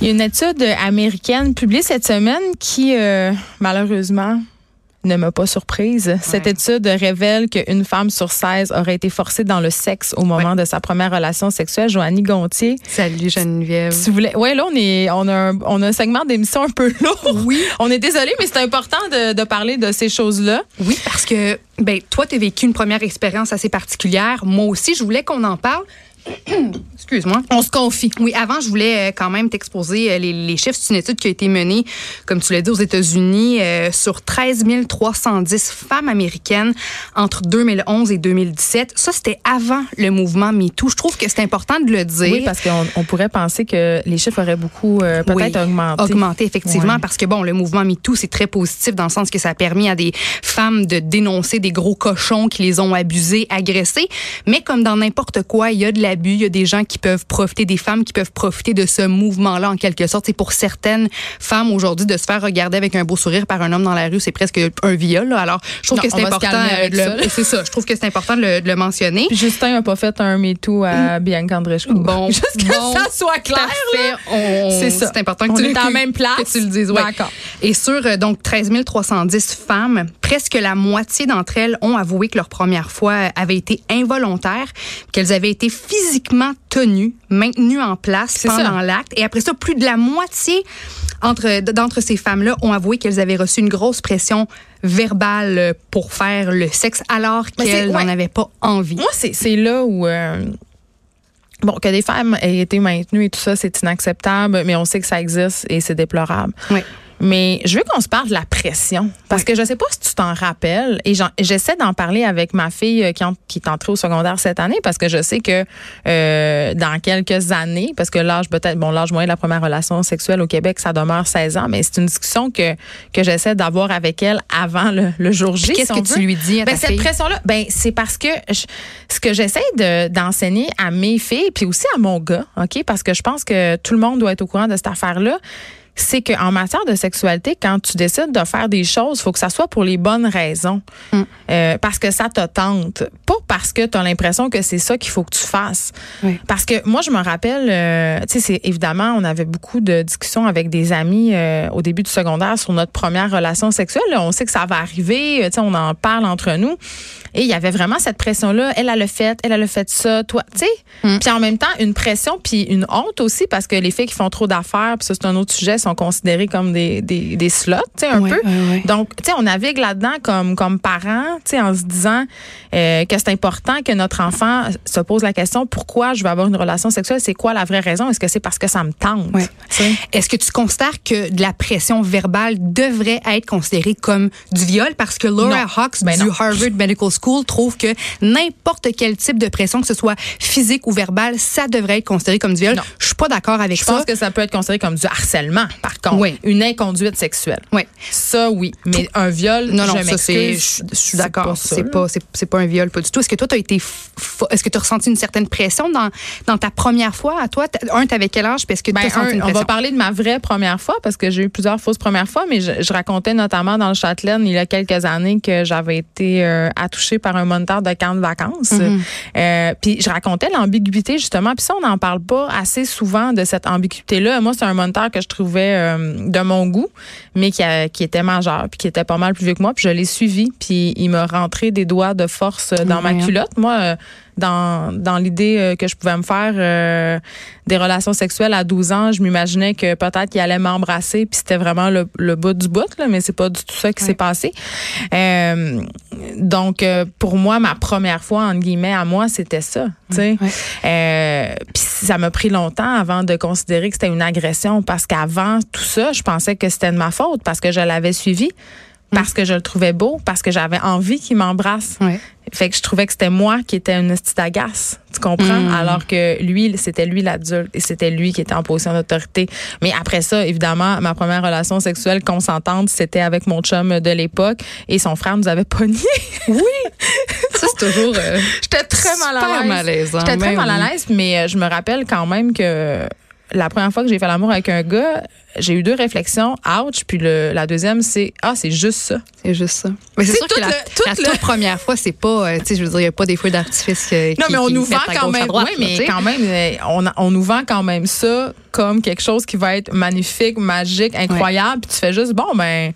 Il 0.00 0.06
y 0.06 0.10
a 0.10 0.12
une 0.12 0.20
étude 0.20 0.62
américaine 0.84 1.54
publiée 1.54 1.82
cette 1.82 2.06
semaine 2.06 2.42
qui, 2.58 2.94
euh, 2.96 3.32
malheureusement, 3.60 4.40
ne 5.04 5.16
m'a 5.16 5.32
pas 5.32 5.46
surprise. 5.46 6.18
Cette 6.20 6.46
étude 6.46 6.86
révèle 6.86 7.48
qu'une 7.48 7.84
femme 7.84 8.10
sur 8.10 8.30
16 8.30 8.72
aurait 8.72 8.96
été 8.96 9.08
forcée 9.08 9.44
dans 9.44 9.60
le 9.60 9.70
sexe 9.70 10.14
au 10.16 10.24
moment 10.24 10.54
de 10.54 10.64
sa 10.64 10.80
première 10.80 11.12
relation 11.12 11.50
sexuelle. 11.50 11.88
Joannie 11.88 12.22
Gontier. 12.22 12.76
Salut 12.86 13.30
Geneviève. 13.30 13.92
Si 13.92 14.10
vous 14.10 14.14
voulez, 14.14 14.34
ouais, 14.34 14.54
là 14.54 14.66
on 14.70 14.74
est, 14.76 15.08
on 15.10 15.28
a 15.28 15.32
un, 15.32 15.58
on 15.64 15.80
a 15.80 15.88
un 15.88 15.92
segment 15.92 16.24
d'émission 16.24 16.62
un 16.62 16.70
peu 16.70 16.92
lourd. 17.00 17.24
Oui. 17.46 17.62
On 17.78 17.90
est 17.90 17.98
désolé, 17.98 18.32
mais 18.38 18.46
c'est 18.46 18.58
important 18.58 18.98
de, 19.10 19.32
de 19.32 19.44
parler 19.44 19.76
de 19.76 19.92
ces 19.92 20.08
choses-là. 20.08 20.62
Oui, 20.80 20.98
parce 21.04 21.24
que 21.24 21.58
ben 21.78 22.00
toi, 22.10 22.26
tu 22.26 22.34
as 22.34 22.38
vécu 22.38 22.66
une 22.66 22.72
première 22.72 23.02
expérience 23.02 23.52
assez 23.52 23.68
particulière. 23.68 24.44
Moi 24.44 24.66
aussi, 24.66 24.94
je 24.94 25.04
voulais 25.04 25.22
qu'on 25.22 25.44
en 25.44 25.56
parle. 25.56 25.84
Excuse-moi. 26.94 27.42
On 27.50 27.62
se 27.62 27.70
confie. 27.70 28.10
Oui, 28.18 28.34
avant, 28.34 28.60
je 28.60 28.68
voulais 28.68 29.08
euh, 29.08 29.12
quand 29.14 29.30
même 29.30 29.48
t'exposer 29.48 30.10
euh, 30.10 30.18
les, 30.18 30.32
les, 30.32 30.56
chiffres. 30.56 30.78
C'est 30.80 30.94
une 30.94 30.98
étude 30.98 31.20
qui 31.20 31.28
a 31.28 31.30
été 31.30 31.46
menée, 31.46 31.84
comme 32.26 32.40
tu 32.40 32.52
l'as 32.52 32.62
dit, 32.62 32.70
aux 32.70 32.74
États-Unis 32.74 33.60
euh, 33.60 33.92
sur 33.92 34.22
13 34.22 34.64
310 34.88 35.70
femmes 35.70 36.08
américaines 36.08 36.74
entre 37.14 37.42
2011 37.42 38.10
et 38.10 38.18
2017. 38.18 38.92
Ça, 38.96 39.12
c'était 39.12 39.38
avant 39.44 39.82
le 39.96 40.10
mouvement 40.10 40.52
MeToo. 40.52 40.88
Je 40.88 40.96
trouve 40.96 41.16
que 41.16 41.28
c'est 41.28 41.42
important 41.42 41.78
de 41.80 41.90
le 41.90 42.04
dire. 42.04 42.32
Oui, 42.32 42.42
parce 42.44 42.60
qu'on 42.60 42.86
on 42.96 43.04
pourrait 43.04 43.28
penser 43.28 43.64
que 43.64 44.02
les 44.06 44.18
chiffres 44.18 44.40
auraient 44.40 44.56
beaucoup 44.56 45.00
euh, 45.02 45.22
peut-être 45.22 45.56
oui, 45.56 45.62
augmenté. 45.62 46.02
Augmenté, 46.02 46.44
effectivement, 46.44 46.94
ouais. 46.94 47.00
parce 47.00 47.16
que, 47.16 47.26
bon, 47.26 47.42
le 47.42 47.52
mouvement 47.52 47.84
MeToo, 47.84 48.14
c'est 48.16 48.26
très 48.26 48.46
positif 48.46 48.94
dans 48.94 49.04
le 49.04 49.10
sens 49.10 49.30
que 49.30 49.38
ça 49.38 49.50
a 49.50 49.54
permis 49.54 49.88
à 49.88 49.94
des 49.94 50.12
femmes 50.42 50.86
de 50.86 50.98
dénoncer 50.98 51.58
des 51.58 51.72
gros 51.72 51.94
cochons 51.94 52.48
qui 52.48 52.62
les 52.62 52.80
ont 52.80 52.94
abusés, 52.94 53.46
agressés. 53.50 54.08
Mais 54.46 54.60
comme 54.62 54.82
dans 54.82 54.96
n'importe 54.96 55.42
quoi, 55.42 55.70
il 55.70 55.78
y 55.78 55.84
a 55.84 55.92
de 55.92 56.00
il 56.24 56.40
y 56.42 56.44
a 56.44 56.48
des 56.48 56.66
gens 56.66 56.84
qui 56.84 56.98
peuvent 56.98 57.26
profiter, 57.26 57.64
des 57.64 57.76
femmes 57.76 58.04
qui 58.04 58.12
peuvent 58.12 58.32
profiter 58.32 58.74
de 58.74 58.86
ce 58.86 59.02
mouvement-là 59.06 59.70
en 59.70 59.76
quelque 59.76 60.06
sorte. 60.06 60.26
C'est 60.26 60.32
pour 60.32 60.52
certaines 60.52 61.08
femmes 61.40 61.72
aujourd'hui 61.72 62.06
de 62.06 62.16
se 62.16 62.24
faire 62.24 62.40
regarder 62.42 62.76
avec 62.76 62.94
un 62.96 63.04
beau 63.04 63.16
sourire 63.16 63.46
par 63.46 63.62
un 63.62 63.72
homme 63.72 63.82
dans 63.84 63.94
la 63.94 64.08
rue, 64.08 64.20
c'est 64.20 64.32
presque 64.32 64.60
un 64.82 64.94
viol. 64.94 65.28
Là. 65.28 65.38
Alors, 65.38 65.60
je 65.82 65.88
trouve 65.88 65.98
Non, 65.98 66.02
que 66.02 66.10
c'est 66.16 66.24
important. 66.24 66.48
le- 66.90 66.96
ça. 66.96 67.16
C'est 67.28 67.44
ça. 67.44 67.64
Je 67.64 67.70
trouve 67.70 67.84
que 67.84 67.94
c'est 67.94 68.06
important 68.06 68.36
de 68.36 68.42
le, 68.42 68.60
de 68.60 68.66
le 68.68 68.76
mentionner. 68.76 69.26
Puis 69.28 69.36
Justin 69.36 69.72
n'a 69.72 69.82
pas 69.82 69.96
fait 69.96 70.20
un 70.20 70.38
MeToo 70.38 70.84
à 70.84 71.18
Bianca 71.20 71.58
Andreescu. 71.58 71.92
Bon, 71.94 72.26
Juste 72.30 72.56
que 72.58 72.66
bon, 72.66 72.92
ça 72.94 73.06
soit 73.12 73.38
clair. 73.38 73.68
C'est 74.80 74.90
ça. 74.90 75.10
C'est 75.12 75.20
important 75.20 75.46
que 75.46 75.52
On 75.52 75.56
tu 75.56 75.66
est 75.66 75.72
que- 75.72 75.86
en 75.86 75.90
même 75.90 76.12
place. 76.12 76.36
Que 76.38 76.50
tu 76.52 76.60
le 76.60 76.66
dises. 76.66 76.90
ouais. 76.90 77.02
D'accord. 77.02 77.30
Et 77.62 77.74
sur 77.74 78.04
euh, 78.04 78.16
donc 78.16 78.42
13 78.42 78.70
310 78.84 79.54
femmes, 79.66 80.06
presque 80.26 80.54
la 80.54 80.74
moitié 80.74 81.26
d'entre 81.26 81.56
elles 81.56 81.78
ont 81.82 81.96
avoué 81.96 82.26
que 82.28 82.36
leur 82.36 82.48
première 82.48 82.90
fois 82.90 83.12
euh, 83.12 83.28
avait 83.36 83.56
été 83.56 83.80
involontaire, 83.88 84.66
qu'elles 85.12 85.32
avaient 85.32 85.50
été 85.50 85.68
physiquement 85.68 86.52
tenues, 86.68 87.14
maintenues 87.30 87.80
en 87.80 87.94
place 87.94 88.44
pendant 88.44 88.80
l'acte. 88.80 89.12
Et 89.16 89.22
après 89.22 89.40
ça, 89.40 89.54
plus 89.54 89.76
de 89.76 89.84
la 89.84 89.96
moitié 89.96 90.64
entre 91.22 91.60
d'entre 91.60 92.00
ces 92.00 92.16
femmes-là 92.16 92.56
ont 92.62 92.72
avoué 92.72 92.98
qu'elles 92.98 93.20
avaient 93.20 93.36
reçu 93.36 93.60
une 93.60 93.68
grosse 93.68 94.00
pression 94.00 94.48
verbale 94.82 95.74
pour 95.92 96.12
faire 96.12 96.50
le 96.50 96.68
sexe 96.68 97.02
alors 97.08 97.46
qu'elles 97.52 97.88
ouais. 97.90 98.04
n'en 98.04 98.08
avaient 98.08 98.28
pas 98.28 98.50
envie. 98.60 98.96
Moi, 98.96 99.06
c'est 99.12 99.32
c'est 99.32 99.56
là 99.56 99.84
où. 99.84 100.06
euh, 100.06 100.44
Bon, 101.62 101.72
que 101.80 101.88
des 101.88 102.02
femmes 102.02 102.36
aient 102.42 102.58
été 102.58 102.80
maintenues 102.80 103.24
et 103.24 103.30
tout 103.30 103.40
ça, 103.40 103.56
c'est 103.56 103.80
inacceptable, 103.80 104.62
mais 104.66 104.76
on 104.76 104.84
sait 104.84 105.00
que 105.00 105.06
ça 105.06 105.18
existe 105.18 105.64
et 105.70 105.80
c'est 105.80 105.94
déplorable. 105.94 106.52
Oui. 106.70 106.80
Mais 107.18 107.62
je 107.64 107.78
veux 107.78 107.84
qu'on 107.88 108.00
se 108.02 108.08
parle 108.08 108.28
de 108.28 108.34
la 108.34 108.44
pression. 108.44 109.08
Parce 109.30 109.42
que 109.42 109.54
je 109.54 109.64
sais 109.64 109.76
pas 109.76 109.86
si 109.90 110.00
tu 110.00 110.14
t'en 110.14 110.34
rappelles. 110.34 111.00
Et 111.06 111.14
j'essaie 111.40 111.74
d'en 111.76 111.94
parler 111.94 112.24
avec 112.24 112.52
ma 112.52 112.70
fille 112.70 113.02
euh, 113.04 113.12
qui, 113.12 113.24
en- 113.24 113.34
qui 113.48 113.58
est 113.58 113.68
entrée 113.68 113.92
au 113.92 113.96
secondaire 113.96 114.38
cette 114.38 114.60
année 114.60 114.78
parce 114.82 114.98
que 114.98 115.08
je 115.08 115.22
sais 115.22 115.40
que 115.40 115.64
euh, 116.06 116.74
dans 116.74 117.00
quelques 117.00 117.52
années, 117.52 117.92
parce 117.96 118.10
que 118.10 118.18
l'âge 118.18 118.48
peut-être, 118.50 118.78
bon, 118.78 118.90
l'âge 118.90 119.12
moyen 119.12 119.26
de 119.26 119.30
la 119.32 119.36
première 119.38 119.62
relation 119.62 120.02
sexuelle 120.02 120.42
au 120.42 120.46
Québec, 120.46 120.78
ça 120.78 120.92
demeure 120.92 121.26
16 121.26 121.56
ans, 121.56 121.66
mais 121.70 121.82
c'est 121.82 121.96
une 121.98 122.06
discussion 122.06 122.50
que, 122.50 122.74
que 123.12 123.22
j'essaie 123.22 123.54
d'avoir 123.54 123.90
avec 123.90 124.22
elle 124.22 124.40
avant 124.54 124.90
le, 124.90 125.12
le 125.18 125.32
jour 125.32 125.56
J. 125.56 125.72
Qu'est-ce 125.72 125.94
si 125.94 126.02
que 126.02 126.06
tu 126.14 126.20
lui 126.20 126.36
dis 126.36 126.60
à 126.60 126.64
Ben, 126.66 126.72
ta 126.78 126.86
cette 126.88 126.96
pression-là, 126.96 127.40
ben, 127.46 127.64
c'est 127.70 127.92
parce 127.92 128.18
que 128.18 128.28
je- 128.50 128.66
ce 129.10 129.20
que 129.20 129.32
j'essaie 129.32 129.60
de- 129.78 130.08
d'enseigner 130.08 130.68
à 130.76 130.90
mes 130.90 131.18
filles, 131.18 131.50
puis 131.54 131.64
aussi 131.64 131.86
à 131.94 131.98
mon 131.98 132.20
gars, 132.20 132.44
OK? 132.56 132.82
Parce 132.84 133.02
que 133.02 133.14
je 133.14 133.22
pense 133.22 133.42
que 133.44 133.76
tout 133.76 133.94
le 133.94 134.00
monde 134.00 134.18
doit 134.20 134.32
être 134.32 134.42
au 134.42 134.46
courant 134.46 134.68
de 134.68 134.76
cette 134.76 134.86
affaire-là. 134.86 135.38
C'est 135.96 136.22
qu'en 136.22 136.52
matière 136.52 136.84
de 136.86 136.94
sexualité, 136.94 137.56
quand 137.60 137.80
tu 137.80 137.96
décides 137.96 138.30
de 138.30 138.44
faire 138.44 138.68
des 138.68 138.84
choses, 138.84 139.20
faut 139.20 139.32
que 139.32 139.38
ça 139.38 139.48
soit 139.48 139.66
pour 139.66 139.82
les 139.82 139.96
bonnes 139.96 140.26
raisons. 140.26 140.82
Mm. 141.12 141.22
Euh, 141.50 141.78
parce 141.78 141.98
que 141.98 142.10
ça 142.10 142.28
te 142.28 142.44
tente. 142.46 143.04
Pas 143.24 143.34
parce 143.48 143.72
que 143.72 143.86
tu 143.86 143.96
as 143.96 144.02
l'impression 144.02 144.50
que 144.50 144.62
c'est 144.62 144.78
ça 144.78 144.98
qu'il 144.98 145.10
faut 145.10 145.24
que 145.24 145.36
tu 145.36 145.46
fasses. 145.46 145.92
Oui. 146.22 146.38
Parce 146.46 146.64
que 146.64 146.86
moi, 146.86 147.00
je 147.00 147.10
me 147.10 147.22
rappelle, 147.22 147.68
euh, 147.70 148.20
tu 148.28 148.34
sais, 148.34 148.40
c'est 148.40 148.60
évidemment, 148.64 149.14
on 149.16 149.24
avait 149.24 149.44
beaucoup 149.44 149.80
de 149.80 150.02
discussions 150.02 150.46
avec 150.46 150.68
des 150.68 150.92
amis 150.92 151.30
euh, 151.34 151.68
au 151.70 151.82
début 151.82 152.02
du 152.02 152.10
secondaire 152.10 152.58
sur 152.58 152.72
notre 152.72 152.92
première 152.92 153.30
relation 153.30 153.70
sexuelle. 153.70 154.02
On 154.16 154.32
sait 154.32 154.44
que 154.44 154.50
ça 154.50 154.66
va 154.66 154.76
arriver, 154.76 155.40
tu 155.44 155.52
sais, 155.52 155.60
on 155.60 155.74
en 155.74 155.94
parle 155.94 156.26
entre 156.26 156.56
nous. 156.56 156.76
Et 157.34 157.42
il 157.42 157.46
y 157.46 157.54
avait 157.54 157.70
vraiment 157.70 157.98
cette 157.98 158.16
pression-là. 158.16 158.72
Elle, 158.76 158.88
a 158.88 159.06
fait, 159.06 159.38
elle, 159.42 159.52
a 159.52 159.66
fait 159.66 159.88
ça, 159.90 160.24
toi, 160.24 160.42
tu 160.52 160.60
sais. 160.60 160.70
Mm. 161.04 161.18
Puis 161.18 161.30
en 161.30 161.38
même 161.38 161.58
temps, 161.58 161.66
une 161.78 161.94
pression, 161.94 162.40
puis 162.42 162.62
une 162.62 162.86
honte 162.88 163.20
aussi, 163.20 163.46
parce 163.46 163.66
que 163.66 163.76
les 163.76 163.90
filles 163.90 164.06
qui 164.06 164.14
font 164.14 164.30
trop 164.30 164.46
d'affaires, 164.46 164.96
puis 164.98 165.06
ça, 165.06 165.14
c'est 165.14 165.26
un 165.26 165.36
autre 165.36 165.52
sujet, 165.52 165.78
sont 165.88 165.94
considérées 165.94 166.46
comme 166.48 166.72
des, 166.72 167.02
des, 167.02 167.36
des 167.36 167.48
slots, 167.48 167.76
tu 167.96 168.06
sais, 168.06 168.08
un 168.08 168.20
peu. 168.20 168.28
ouais, 168.28 168.68
ouais. 168.70 168.82
Donc, 168.86 169.14
tu 169.16 169.24
sais, 169.24 169.32
on 169.38 169.42
navigue 169.42 169.78
là-dedans 169.78 170.14
comme, 170.22 170.56
comme 170.56 170.78
parents, 170.78 171.36
tu 171.44 171.50
sais, 171.50 171.60
en 171.60 171.74
se 171.74 171.82
disant 171.82 172.24
euh, 172.74 173.04
que 173.04 173.16
c'est 173.18 173.28
important 173.28 173.82
que 173.84 173.92
notre 173.92 174.20
enfant 174.20 174.64
se 174.84 175.00
pose 175.00 175.22
la 175.22 175.32
question 175.32 175.66
pourquoi 175.66 176.14
je 176.14 176.22
veux 176.24 176.30
avoir 176.30 176.48
une 176.48 176.56
relation 176.56 176.90
sexuelle, 176.90 177.20
c'est 177.20 177.34
quoi 177.34 177.54
la 177.54 177.64
vraie 177.64 177.80
raison? 177.80 178.10
Est-ce 178.10 178.20
que 178.20 178.28
c'est 178.28 178.40
parce 178.40 178.58
que 178.58 178.66
ça 178.68 178.82
me 178.84 178.92
tente? 178.92 179.30
Est-ce 180.12 180.28
que 180.28 180.36
tu 180.36 180.50
considères 180.50 181.02
que 181.04 181.30
de 181.30 181.40
la 181.42 181.52
pression 181.52 182.02
verbale 182.02 182.56
devrait 182.58 183.20
être 183.26 183.46
considérée 183.46 183.94
comme 183.94 184.30
du 184.52 184.64
viol? 184.64 184.94
Parce 184.96 185.18
que 185.18 185.28
Laura 185.28 185.62
Non. 185.64 185.66
Hawks 185.76 186.02
Ben 186.02 186.18
du 186.18 186.24
non. 186.26 186.32
Harvard 186.38 186.70
Medical 186.74 187.08
School 187.22 187.44
trouve 187.44 187.76
que 187.76 187.88
n'importe 188.20 188.88
quel 188.96 189.16
type 189.16 189.38
de 189.38 189.48
pression, 189.48 189.80
que 189.80 189.86
ce 189.86 189.94
soit 189.94 190.14
physique 190.40 190.86
ou 190.86 190.92
verbale, 190.92 191.38
ça 191.38 191.68
devrait 191.68 191.98
être 191.98 192.06
considéré 192.06 192.38
comme 192.38 192.54
du 192.54 192.60
viol. 192.62 192.74
Non. 192.76 192.82
Je 192.98 193.06
suis 193.06 193.14
pas 193.14 193.28
d'accord 193.28 193.60
avec 193.60 193.78
Je 193.78 193.84
ça. 193.84 193.92
pense 193.92 194.04
que 194.04 194.14
ça 194.14 194.30
peut 194.30 194.40
être 194.42 194.50
considéré 194.52 194.78
comme 194.78 194.94
du 194.94 195.06
harcèlement, 195.06 195.66
par 195.82 196.00
contre. 196.00 196.18
Oui. 196.18 196.38
Une 196.42 196.62
inconduite 196.62 197.16
sexuelle. 197.16 197.60
Oui. 197.72 197.82
Ça, 198.10 198.50
oui. 198.50 198.72
Mais 198.84 199.08
un 199.14 199.28
viol, 199.30 199.66
Non, 199.70 199.86
non, 199.86 199.96
je 199.98 200.02
ça, 200.04 200.18
c'est, 200.18 200.34
m'excuse. 200.34 200.82
je, 200.90 200.96
suis 200.96 201.18
d'accord. 201.18 201.56
C'est 201.56 201.90
pas, 201.90 202.06
c'est, 202.32 202.46
pas 202.46 202.58
un 202.58 202.66
viol, 202.66 202.90
pas 202.90 203.00
du 203.00 203.10
tout. 203.10 203.20
Est-ce 203.20 203.28
que 203.28 203.34
toi, 203.36 203.46
t'as 203.46 203.56
été, 203.56 203.76
est-ce 203.76 204.62
que 204.64 204.68
tu 204.68 204.76
as 204.76 204.80
ressenti 204.80 205.10
une 205.10 205.16
certaine 205.16 205.48
pression 205.48 205.88
dans, 205.90 206.08
dans 206.46 206.58
ta 206.58 206.70
première 206.70 207.14
fois? 207.14 207.40
À 207.42 207.48
toi? 207.48 207.66
Un, 207.92 208.06
t'avais 208.06 208.28
quel 208.28 208.46
âge? 208.46 208.62
Est-ce 208.68 208.82
que 208.82 208.92
Ben, 208.92 209.08
senti 209.10 209.34
une 209.34 209.42
on 209.42 209.44
pression? 209.44 209.60
va 209.60 209.64
parler 209.64 209.90
de 209.90 209.96
ma 209.96 210.10
vraie 210.10 210.40
première 210.40 210.80
fois 210.80 210.96
parce 211.02 211.16
que 211.16 211.30
j'ai 211.30 211.44
eu 211.44 211.48
plusieurs 211.48 211.80
fausses 211.80 211.98
premières 211.98 212.28
fois, 212.28 212.44
mais 212.48 212.60
je, 212.60 212.72
je 212.80 212.92
racontais 212.92 213.34
notamment 213.34 213.78
dans 213.78 213.88
le 213.88 213.94
Châtelaine 213.94 214.46
il 214.46 214.52
y 214.52 214.58
a 214.58 214.66
quelques 214.66 215.04
années 215.04 215.40
que 215.40 215.64
j'avais 215.64 215.98
été 215.98 216.44
euh, 216.44 216.68
attouchée 216.76 217.18
par 217.18 217.36
un 217.36 217.44
moniteur 217.44 217.82
de 217.82 217.92
camp 217.94 218.14
de 218.14 218.20
vacances. 218.20 218.72
Mhm. 218.72 219.02
Euh, 219.36 219.74
puis 219.80 220.00
je 220.00 220.08
racontais 220.10 220.48
l'ambiguïté 220.52 221.18
justement. 221.18 221.54
Puis 221.54 221.64
ça, 221.64 221.74
on 221.76 221.86
n'en 221.86 221.98
parle 221.98 222.20
pas 222.20 222.48
assez 222.48 222.84
souvent 222.84 223.32
de 223.32 223.44
cette 223.44 223.66
ambiguïté-là. 223.66 224.40
Moi, 224.40 224.52
c'est 224.56 224.64
un 224.64 224.74
moniteur 224.74 225.10
que 225.10 225.20
je 225.20 225.28
trouvais 225.28 225.65
euh, 225.74 226.28
de 226.28 226.40
mon 226.40 226.66
goût, 226.66 226.88
mais 227.34 227.50
qui, 227.50 227.62
a- 227.62 227.88
qui 227.88 228.04
était 228.04 228.22
majeur, 228.22 228.66
puis 228.70 228.78
qui 228.78 228.86
était 228.88 229.04
pas 229.04 229.18
mal 229.18 229.34
plus 229.34 229.44
vieux 229.44 229.54
que 229.54 229.62
moi. 229.62 229.72
Puis 229.74 229.84
je 229.84 229.88
l'ai 229.94 230.04
suivi, 230.04 230.50
puis 230.60 230.92
il 230.96 231.08
m'a 231.10 231.26
rentré 231.26 231.70
des 231.70 231.84
doigts 231.84 232.14
de 232.14 232.26
force 232.26 232.72
euh, 232.72 232.84
dans 232.84 233.02
ma 233.02 233.10
culotte. 233.24 233.56
Moi, 233.56 233.78
euh, 233.80 233.96
dans, 234.36 234.92
dans 234.92 235.18
l'idée 235.18 235.56
euh, 235.58 235.76
que 235.76 235.88
je 235.88 235.96
pouvais 235.96 236.16
me 236.16 236.22
faire 236.22 236.52
euh, 236.56 237.18
des 237.66 237.76
relations 237.76 238.12
sexuelles 238.12 238.52
à 238.54 238.64
12 238.64 238.92
ans, 238.92 239.12
je 239.12 239.22
m'imaginais 239.22 239.74
que 239.74 239.94
peut-être 239.94 240.30
qu'il 240.30 240.40
allait 240.40 240.58
m'embrasser, 240.58 241.26
puis 241.26 241.38
c'était 241.38 241.56
vraiment 241.56 241.90
le, 241.90 242.06
le 242.18 242.36
bout 242.36 242.52
du 242.54 242.68
bout, 242.68 242.84
là, 242.98 243.06
mais 243.08 243.20
c'est 243.20 243.32
pas 243.32 243.48
du 243.48 243.62
tout 243.64 243.74
ça 243.74 243.92
qui 243.92 244.02
Ouais. 244.02 244.08
s'est 244.08 244.14
passé. 244.14 244.52
Euh, 245.14 245.80
donc, 246.36 246.84
pour 247.18 247.36
moi, 247.36 247.58
ma 247.60 247.74
première 247.74 248.22
fois, 248.22 248.44
entre 248.44 248.60
guillemets, 248.60 248.92
à 248.94 249.04
moi, 249.04 249.28
c'était 249.28 249.60
ça. 249.60 249.86
Euh, 250.84 251.54
puis 251.74 251.82
ça 251.82 252.18
m'a 252.18 252.30
pris 252.30 252.48
longtemps 252.48 252.94
avant 252.94 253.24
de 253.24 253.36
considérer 253.36 253.88
que 253.88 253.94
c'était 253.96 254.06
une 254.08 254.22
agression, 254.22 254.82
parce 254.82 255.06
qu'avant 255.06 255.58
tout 255.72 255.82
ça, 255.82 256.12
je 256.12 256.22
pensais 256.22 256.56
que 256.56 256.68
c'était 256.68 256.92
de 256.92 256.96
ma 256.96 257.10
faute, 257.10 257.42
parce 257.42 257.60
que 257.60 257.72
je 257.72 257.80
l'avais 257.80 258.12
suivi. 258.12 258.50
Parce 259.12 259.32
que 259.32 259.44
je 259.44 259.54
le 259.54 259.60
trouvais 259.62 259.92
beau, 259.92 260.20
parce 260.24 260.42
que 260.42 260.50
j'avais 260.50 260.80
envie 260.80 261.20
qu'il 261.20 261.36
m'embrasse. 261.36 261.96
Ouais. 262.00 262.18
Fait 262.52 262.68
que 262.68 262.76
je 262.76 262.82
trouvais 262.82 263.06
que 263.06 263.12
c'était 263.12 263.30
moi 263.30 263.58
qui 263.66 263.76
étais 263.76 263.94
une 263.94 264.14
petite 264.16 264.38
agace, 264.38 265.00
tu 265.12 265.20
comprends? 265.20 265.60
Mm. 265.60 265.74
Alors 265.74 266.06
que 266.06 266.40
lui, 266.42 266.76
c'était 266.76 267.06
lui 267.06 267.22
l'adulte 267.22 267.70
et 267.74 267.80
c'était 267.80 268.10
lui 268.10 268.32
qui 268.32 268.40
était 268.40 268.54
en 268.54 268.62
position 268.62 268.92
d'autorité. 268.92 269.48
Mais 269.82 269.92
après 269.98 270.22
ça, 270.22 270.44
évidemment, 270.44 271.00
ma 271.00 271.14
première 271.14 271.42
relation 271.42 271.80
sexuelle 271.80 272.22
consentante, 272.22 272.88
c'était 272.88 273.20
avec 273.20 273.46
mon 273.46 273.62
chum 273.62 273.98
de 274.00 274.10
l'époque 274.10 274.58
et 274.88 274.98
son 274.98 275.16
frère 275.16 275.36
nous 275.36 275.48
avait 275.48 275.64
pogné. 275.64 275.98
Oui. 276.48 276.62
ça, 277.54 277.66
c'est 277.76 277.86
toujours. 277.92 278.14
euh, 278.16 278.38
J'étais 278.62 278.84
très 278.84 279.16
mal 279.18 279.70
à 279.72 279.82
l'aise. 279.82 280.10
J'étais 280.12 280.36
très 280.36 280.36
Ben 280.36 280.54
mal 280.56 280.70
à 280.70 280.90
l'aise, 280.90 281.06
mais 281.10 281.38
euh, 281.38 281.48
je 281.48 281.58
me 281.58 281.66
rappelle 281.68 282.04
quand 282.06 282.26
même 282.26 282.52
que 282.52 283.08
la 283.56 283.68
première 283.68 283.92
fois 283.92 284.02
que 284.02 284.08
j'ai 284.08 284.18
fait 284.18 284.26
l'amour 284.26 284.50
avec 284.50 284.68
un 284.68 284.82
gars, 284.82 285.22
j'ai 285.58 285.74
eu 285.74 285.82
deux 285.82 285.94
réflexions. 285.94 286.54
Ouch. 286.66 287.04
Puis 287.06 287.18
le, 287.18 287.52
la 287.52 287.66
deuxième, 287.66 288.02
c'est 288.02 288.32
ah, 288.42 288.54
c'est 288.54 288.70
juste 288.70 288.98
ça. 288.98 289.18
C'est 289.42 289.54
juste 289.54 289.76
ça. 289.76 289.90
Mais 290.16 290.24
c'est 290.24 290.36
sûr 290.36 290.46
que 290.46 290.60
la, 290.60 290.68
la 290.68 291.16
toute 291.16 291.38
première 291.40 291.80
fois, 291.80 291.96
c'est 291.96 292.12
pas, 292.12 292.48
euh, 292.48 292.58
tu 292.58 292.66
sais, 292.66 292.76
je 292.76 292.84
veux 292.84 292.90
dire, 292.90 293.00
il 293.00 293.02
n'y 293.04 293.08
a 293.08 293.12
pas 293.12 293.26
des 293.26 293.36
feux 293.36 293.50
d'artifice 293.50 294.06
qui. 294.06 294.34
Non, 294.40 294.46
mais 294.50 294.58
on 294.58 294.70
nous 294.70 294.84
vend 294.84 294.98
quand 295.12 295.30
même. 295.30 295.48
oui, 295.52 295.70
mais 295.78 296.04
quand 296.06 296.22
même, 296.22 296.40
euh, 296.42 296.72
on, 296.88 297.04
on 297.16 297.30
nous 297.30 297.42
vend 297.42 297.62
quand 297.66 297.82
même 297.82 298.06
ça 298.06 298.52
comme 298.70 299.00
quelque 299.00 299.22
chose 299.22 299.46
qui 299.46 299.56
va 299.56 299.76
être 299.76 299.92
magnifique, 299.92 300.58
magique, 300.58 301.14
incroyable. 301.14 301.80
Puis 301.82 301.90
tu 301.92 301.96
fais 301.96 302.12
juste, 302.12 302.32
bon, 302.34 302.54
ben. 302.54 302.92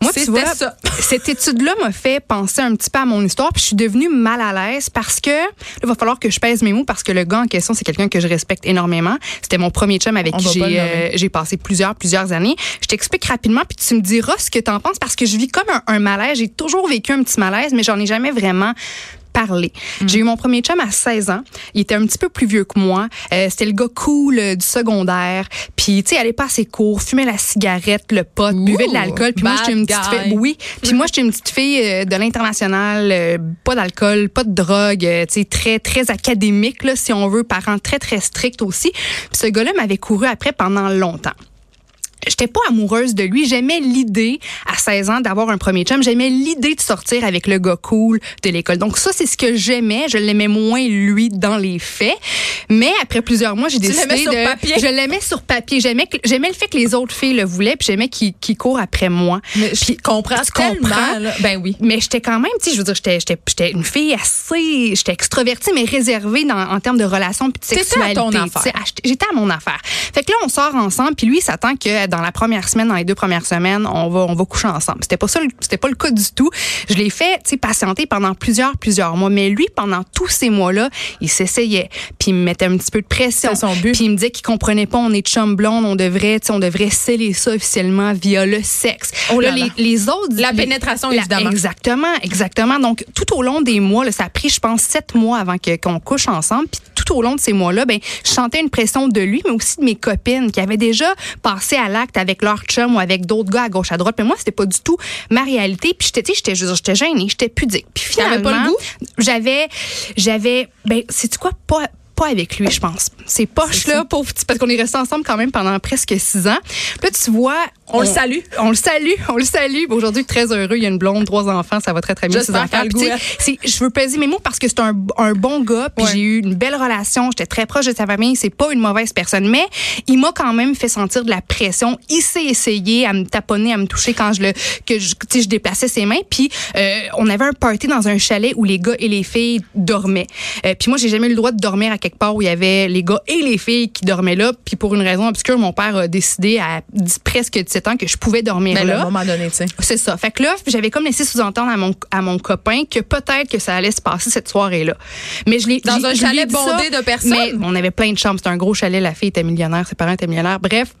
Moi, 0.00 0.12
tu 0.12 0.30
vois, 0.30 0.44
ça. 0.54 0.76
cette 1.00 1.28
étude-là 1.28 1.74
m'a 1.80 1.92
fait 1.92 2.20
penser 2.20 2.60
un 2.60 2.74
petit 2.74 2.90
peu 2.90 2.98
à 2.98 3.04
mon 3.04 3.24
histoire, 3.24 3.52
puis 3.52 3.60
je 3.60 3.66
suis 3.68 3.76
devenue 3.76 4.08
mal 4.08 4.40
à 4.40 4.52
l'aise 4.52 4.90
parce 4.90 5.20
que 5.20 5.30
il 5.82 5.88
va 5.88 5.94
falloir 5.94 6.18
que 6.18 6.30
je 6.30 6.38
pèse 6.38 6.62
mes 6.62 6.72
mots 6.72 6.84
parce 6.84 7.02
que 7.02 7.12
le 7.12 7.24
gars 7.24 7.40
en 7.40 7.46
question, 7.46 7.74
c'est 7.74 7.84
quelqu'un 7.84 8.08
que 8.08 8.20
je 8.20 8.28
respecte 8.28 8.66
énormément. 8.66 9.16
C'était 9.42 9.58
mon 9.58 9.70
premier 9.70 9.98
chum 9.98 10.16
avec 10.16 10.36
qui 10.36 10.62
euh, 10.62 11.10
j'ai 11.14 11.28
passé 11.28 11.56
plusieurs 11.56 11.94
plusieurs 11.94 12.32
années. 12.32 12.56
Je 12.80 12.86
t'explique 12.86 13.24
rapidement, 13.24 13.62
puis 13.68 13.76
tu 13.76 13.94
me 13.94 14.00
diras 14.00 14.34
ce 14.38 14.50
que 14.50 14.58
tu 14.58 14.70
en 14.70 14.80
penses 14.80 14.98
parce 14.98 15.16
que 15.16 15.26
je 15.26 15.36
vis 15.36 15.48
comme 15.48 15.68
un, 15.68 15.82
un 15.86 15.98
malaise. 15.98 16.38
J'ai 16.38 16.48
toujours 16.48 16.88
vécu 16.88 17.12
un 17.12 17.22
petit 17.22 17.40
malaise, 17.40 17.72
mais 17.72 17.82
j'en 17.82 17.98
ai 17.98 18.06
jamais 18.06 18.30
vraiment 18.30 18.72
parler. 19.36 19.72
Mm. 20.00 20.08
J'ai 20.08 20.18
eu 20.20 20.22
mon 20.22 20.36
premier 20.36 20.62
chum 20.62 20.80
à 20.80 20.90
16 20.90 21.28
ans. 21.30 21.42
Il 21.74 21.82
était 21.82 21.94
un 21.94 22.06
petit 22.06 22.16
peu 22.16 22.30
plus 22.30 22.46
vieux 22.46 22.64
que 22.64 22.78
moi. 22.78 23.08
Euh, 23.32 23.48
c'était 23.50 23.66
le 23.66 23.72
gars 23.72 23.88
cool 23.94 24.38
euh, 24.38 24.54
du 24.54 24.64
secondaire. 24.64 25.46
Puis, 25.76 26.02
tu 26.02 26.14
sais, 26.14 26.20
allait 26.20 26.32
pas 26.32 26.44
assez 26.44 26.64
court, 26.64 27.02
fumait 27.02 27.26
la 27.26 27.36
cigarette, 27.36 28.04
le 28.12 28.24
pot, 28.24 28.54
buvait 28.54 28.88
de 28.88 28.94
l'alcool. 28.94 29.34
Puis 29.34 29.44
moi, 29.44 29.56
j'étais 29.58 29.78
une 29.78 29.86
petite 29.86 30.04
fille. 30.04 30.34
Oui. 30.36 30.56
Puis 30.82 30.94
moi, 30.94 31.06
j'étais 31.06 31.20
une 31.20 31.30
petite 31.30 31.50
fille 31.50 31.80
euh, 31.82 32.04
de 32.04 32.16
l'international, 32.16 33.10
euh, 33.12 33.38
pas 33.62 33.74
d'alcool, 33.74 34.30
pas 34.30 34.44
de 34.44 34.54
drogue, 34.54 35.00
tu 35.00 35.26
sais, 35.28 35.44
très, 35.44 35.78
très 35.78 36.10
académique, 36.10 36.82
là, 36.82 36.96
si 36.96 37.12
on 37.12 37.28
veut, 37.28 37.44
parents 37.44 37.78
très, 37.78 37.98
très 37.98 38.20
stricts 38.20 38.62
aussi. 38.62 38.90
Puis 38.92 39.38
ce 39.38 39.46
gars-là 39.48 39.72
m'avait 39.76 39.98
couru 39.98 40.26
après 40.26 40.52
pendant 40.52 40.88
longtemps 40.88 41.36
j'étais 42.26 42.46
pas 42.46 42.60
amoureuse 42.68 43.14
de 43.14 43.24
lui. 43.24 43.46
J'aimais 43.46 43.80
l'idée, 43.80 44.40
à 44.66 44.76
16 44.76 45.10
ans, 45.10 45.20
d'avoir 45.20 45.50
un 45.50 45.58
premier 45.58 45.84
chum. 45.84 46.02
J'aimais 46.02 46.28
l'idée 46.28 46.74
de 46.74 46.80
sortir 46.80 47.24
avec 47.24 47.46
le 47.46 47.58
gars 47.58 47.76
cool 47.76 48.20
de 48.42 48.50
l'école. 48.50 48.78
Donc 48.78 48.98
ça, 48.98 49.10
c'est 49.12 49.26
ce 49.26 49.36
que 49.36 49.56
j'aimais. 49.56 50.06
Je 50.08 50.18
l'aimais 50.18 50.48
moins, 50.48 50.86
lui, 50.86 51.28
dans 51.28 51.56
les 51.56 51.78
faits. 51.78 52.16
Mais 52.68 52.92
après 53.02 53.22
plusieurs 53.22 53.56
mois, 53.56 53.68
j'ai 53.68 53.78
décidé 53.78 54.16
sur 54.16 54.32
de... 54.32 54.44
Papier? 54.44 54.74
Je 54.78 54.86
l'aimais 54.86 55.20
sur 55.20 55.42
papier. 55.42 55.80
J'aimais 55.80 56.08
j'aimais 56.24 56.48
le 56.48 56.54
fait 56.54 56.68
que 56.68 56.76
les 56.76 56.94
autres 56.94 57.14
filles 57.14 57.34
le 57.34 57.44
voulaient, 57.44 57.76
puis 57.76 57.86
j'aimais 57.86 58.08
qu'il 58.08 58.34
qu 58.34 58.54
court 58.54 58.78
après 58.78 59.08
moi. 59.08 59.40
Mais 59.56 59.72
je 59.74 59.94
comprends 60.02 60.36
tu 60.44 60.52
comprends? 60.52 61.18
Là. 61.18 61.32
Ben 61.40 61.60
oui. 61.62 61.76
Mais 61.80 62.00
j'étais 62.00 62.20
quand 62.20 62.38
même, 62.38 62.52
tu 62.62 62.70
sais, 62.70 62.72
je 62.72 62.78
veux 62.78 62.84
dire, 62.84 62.94
j'étais 62.94 63.70
une 63.70 63.84
fille 63.84 64.14
assez... 64.14 64.94
J'étais 64.94 65.12
extrovertie, 65.12 65.70
mais 65.74 65.84
réservée 65.84 66.44
dans, 66.44 66.58
en 66.58 66.80
termes 66.80 66.98
de 66.98 67.04
relations 67.04 67.50
puis 67.50 67.60
de 67.60 67.64
sexualité. 67.64 68.18
à 68.18 68.22
ton 68.22 68.30
affaire. 68.30 68.72
J'étais 69.04 69.26
à 69.30 69.34
mon 69.34 69.48
affaire. 69.50 69.80
Fait 69.84 70.22
que 70.22 70.30
là, 70.30 70.38
on 70.44 70.48
sort 70.48 70.74
ensemble, 70.74 71.14
puis 71.14 71.26
lui, 71.26 71.40
s'attend 71.40 71.76
que 71.76 72.06
dans 72.06 72.15
la 72.22 72.32
première 72.32 72.68
semaine, 72.68 72.88
dans 72.88 72.94
les 72.94 73.04
deux 73.04 73.14
premières 73.14 73.46
semaines, 73.46 73.86
on 73.86 74.08
va, 74.08 74.20
on 74.20 74.34
va 74.34 74.44
coucher 74.44 74.68
ensemble. 74.68 74.98
C'était 75.02 75.16
pas 75.16 75.28
ça, 75.28 75.40
c'était 75.60 75.76
pas 75.76 75.88
le 75.88 75.94
cas 75.94 76.10
du 76.10 76.24
tout. 76.34 76.50
Je 76.88 76.94
l'ai 76.94 77.10
fait, 77.10 77.36
tu 77.44 77.50
sais, 77.50 77.56
patienter 77.56 78.06
pendant 78.06 78.34
plusieurs, 78.34 78.76
plusieurs 78.76 79.16
mois. 79.16 79.30
Mais 79.30 79.48
lui, 79.48 79.66
pendant 79.74 80.02
tous 80.14 80.28
ces 80.28 80.50
mois-là, 80.50 80.90
il 81.20 81.28
s'essayait, 81.28 81.88
puis 82.18 82.30
il 82.30 82.34
me 82.34 82.44
mettait 82.44 82.66
un 82.66 82.76
petit 82.76 82.90
peu 82.90 83.00
de 83.00 83.06
pression. 83.06 83.54
Son 83.54 83.74
but. 83.76 83.92
Puis 83.92 84.04
il 84.04 84.10
me 84.10 84.16
disait 84.16 84.30
qu'il 84.30 84.44
comprenait 84.44 84.86
pas, 84.86 84.98
on 84.98 85.12
est 85.12 85.26
chum 85.26 85.56
blonde, 85.56 85.84
on 85.84 85.96
devrait, 85.96 86.40
tu 86.40 86.46
sais, 86.46 86.52
on 86.52 86.58
devrait 86.58 86.90
sceller 86.90 87.32
ça 87.32 87.52
officiellement 87.52 88.12
via 88.12 88.46
le 88.46 88.62
sexe. 88.62 89.12
Oh 89.32 89.40
là, 89.40 89.50
là, 89.50 89.56
là. 89.56 89.66
Les, 89.76 89.82
les, 89.82 90.08
autres, 90.08 90.34
la 90.36 90.52
pénétration 90.52 91.10
la, 91.10 91.16
évidemment. 91.16 91.50
Exactement, 91.50 92.14
exactement. 92.22 92.78
Donc 92.78 93.04
tout 93.14 93.34
au 93.34 93.42
long 93.42 93.60
des 93.60 93.80
mois, 93.80 94.04
là, 94.04 94.12
ça 94.12 94.24
a 94.24 94.28
pris, 94.28 94.48
je 94.48 94.60
pense, 94.60 94.82
sept 94.82 95.14
mois 95.14 95.38
avant 95.38 95.56
qu'on 95.58 96.00
couche 96.00 96.28
ensemble. 96.28 96.68
Puis 96.68 96.80
tout 97.06 97.14
au 97.14 97.22
long 97.22 97.34
de 97.34 97.40
ces 97.40 97.54
mois-là, 97.54 97.86
ben, 97.86 97.98
je 98.24 98.30
sentais 98.30 98.60
une 98.60 98.68
pression 98.68 99.08
de 99.08 99.20
lui, 99.20 99.40
mais 99.46 99.52
aussi 99.52 99.76
de 99.78 99.84
mes 99.84 99.94
copines 99.94 100.52
qui 100.52 100.60
avaient 100.60 100.76
déjà 100.76 101.14
passé 101.40 101.76
à 101.76 101.88
l'acte 101.88 102.18
avec 102.18 102.42
leur 102.42 102.62
chum 102.64 102.96
ou 102.96 102.98
avec 102.98 103.24
d'autres 103.24 103.50
gars 103.50 103.62
à 103.62 103.68
gauche 103.70 103.92
à 103.92 103.96
droite. 103.96 104.16
Mais 104.18 104.24
moi, 104.24 104.36
c'était 104.36 104.50
pas 104.50 104.66
du 104.66 104.80
tout 104.80 104.98
ma 105.30 105.44
réalité. 105.44 105.94
Puis 105.98 106.10
j'étais, 106.14 106.34
j'étais, 106.34 106.54
j'étais 106.54 106.94
gênée, 106.94 107.26
j'étais 107.28 107.48
pudique. 107.48 107.86
Puis 107.94 108.04
finalement, 108.04 108.42
pas 108.42 108.62
le 108.62 108.68
goût? 108.68 108.76
j'avais, 109.18 109.68
j'avais, 110.16 110.68
ben, 110.84 111.02
c'est 111.08 111.34
quoi, 111.38 111.52
pas 111.66 111.86
pas 112.16 112.28
avec 112.28 112.58
lui, 112.58 112.68
je 112.70 112.80
pense. 112.80 113.10
C'est 113.26 113.44
poche 113.44 113.86
là, 113.86 114.04
pauvre 114.04 114.32
petit, 114.32 114.46
parce 114.46 114.58
qu'on 114.58 114.68
est 114.68 114.80
restés 114.80 114.96
ensemble 114.96 115.22
quand 115.22 115.36
même 115.36 115.52
pendant 115.52 115.78
presque 115.78 116.14
six 116.18 116.48
ans. 116.48 116.58
Là, 117.02 117.10
tu 117.10 117.30
vois, 117.30 117.62
on, 117.88 117.98
on, 117.98 118.00
le 118.00 118.06
salue. 118.06 118.38
On 118.58 118.68
le 118.70 118.74
salue, 118.74 119.12
on 119.28 119.36
le 119.36 119.44
salue. 119.44 119.84
Aujourd'hui, 119.90 120.24
très 120.24 120.52
heureux. 120.52 120.76
Il 120.76 120.82
y 120.82 120.86
a 120.86 120.88
une 120.88 120.98
blonde, 120.98 121.24
trois 121.24 121.48
enfants, 121.48 121.78
ça 121.80 121.92
va 121.92 122.00
très 122.00 122.14
très 122.14 122.28
bien. 122.28 122.42
Ses 122.42 122.54
enfants. 122.54 122.82
Puis, 122.88 123.58
je 123.64 123.84
veux 123.84 123.90
peser 123.90 124.18
mes 124.18 124.26
mots 124.26 124.40
parce 124.42 124.58
que 124.58 124.68
c'est 124.68 124.80
un, 124.80 124.96
un, 125.18 125.32
bon 125.32 125.60
gars. 125.60 125.88
Puis 125.94 126.04
ouais. 126.04 126.12
j'ai 126.12 126.20
eu 126.20 126.38
une 126.38 126.54
belle 126.54 126.74
relation. 126.74 127.30
J'étais 127.30 127.46
très 127.46 127.66
proche 127.66 127.86
de 127.86 127.94
sa 127.94 128.06
famille. 128.06 128.36
C'est 128.36 128.50
pas 128.50 128.72
une 128.72 128.80
mauvaise 128.80 129.12
personne, 129.12 129.48
mais 129.48 129.64
il 130.06 130.18
m'a 130.18 130.32
quand 130.32 130.52
même 130.52 130.74
fait 130.74 130.88
sentir 130.88 131.24
de 131.24 131.30
la 131.30 131.40
pression. 131.40 131.98
Il 132.10 132.22
s'est 132.22 132.44
essayé 132.44 133.06
à 133.06 133.12
me 133.12 133.24
taponner, 133.24 133.72
à 133.72 133.76
me 133.76 133.86
toucher 133.86 134.14
quand 134.14 134.32
je 134.32 134.42
le 134.42 134.52
que 134.84 134.98
je, 134.98 135.14
je 135.34 135.48
déplaçais 135.48 135.88
ses 135.88 136.06
mains. 136.06 136.20
Puis 136.28 136.50
euh, 136.76 137.00
on 137.18 137.28
avait 137.28 137.44
un 137.44 137.52
party 137.52 137.86
dans 137.86 138.08
un 138.08 138.18
chalet 138.18 138.52
où 138.56 138.64
les 138.64 138.78
gars 138.78 138.96
et 138.98 139.08
les 139.08 139.22
filles 139.22 139.60
dormaient. 139.74 140.26
Euh, 140.64 140.74
puis 140.78 140.90
moi, 140.90 140.98
j'ai 140.98 141.08
jamais 141.08 141.26
eu 141.26 141.30
le 141.30 141.36
droit 141.36 141.52
de 141.52 141.60
dormir 141.60 141.92
à 141.92 141.98
quelque 141.98 142.18
part 142.18 142.34
où 142.34 142.42
il 142.42 142.46
y 142.46 142.48
avait 142.48 142.88
les 142.88 143.02
gars 143.02 143.20
et 143.26 143.42
les 143.42 143.58
filles 143.58 143.90
qui 143.90 144.04
dormaient 144.04 144.36
là. 144.36 144.52
Puis 144.64 144.76
pour 144.76 144.94
une 144.94 145.02
raison 145.02 145.28
obscure, 145.28 145.58
mon 145.58 145.72
père 145.72 145.96
a 145.96 146.08
décidé 146.08 146.58
à 146.58 146.82
presque 147.24 147.56
17 147.76 147.88
ans 147.88 147.96
que 147.96 148.06
je 148.06 148.16
pouvais 148.16 148.42
dormir 148.42 148.74
ben, 148.74 148.86
là. 148.86 148.98
À 148.98 149.02
un 149.02 149.04
moment 149.04 149.24
donné, 149.24 149.48
tu 149.50 149.56
sais. 149.56 149.66
C'est 149.80 149.96
ça. 149.96 150.16
Fait 150.16 150.30
que 150.30 150.42
là, 150.42 150.54
j'avais 150.66 150.90
comme 150.90 151.04
laissé 151.04 151.24
sous-entendre 151.24 151.70
à 151.70 151.76
mon, 151.76 151.94
à 152.10 152.22
mon 152.22 152.38
copain 152.38 152.84
que 152.90 153.00
peut-être 153.00 153.50
que 153.50 153.58
ça 153.58 153.76
allait 153.76 153.90
se 153.90 154.00
passer 154.00 154.30
cette 154.30 154.48
soirée-là. 154.48 154.96
Mais 155.46 155.58
je 155.58 155.68
l'ai 155.68 155.80
Dans 155.80 156.04
un 156.04 156.14
chalet 156.14 156.50
bondé 156.50 156.90
ça, 156.90 156.98
de 156.98 157.04
personnes. 157.04 157.30
Mais 157.30 157.52
on 157.62 157.74
avait 157.74 157.90
plein 157.90 158.12
de 158.12 158.18
chambres. 158.18 158.38
C'était 158.38 158.50
un 158.50 158.56
gros 158.56 158.74
chalet. 158.74 159.02
La 159.02 159.14
fille 159.14 159.28
était 159.28 159.42
millionnaire. 159.42 159.86
Ses 159.86 159.94
parents 159.94 160.12
étaient 160.12 160.26
millionnaires. 160.26 160.60
Bref. 160.60 160.94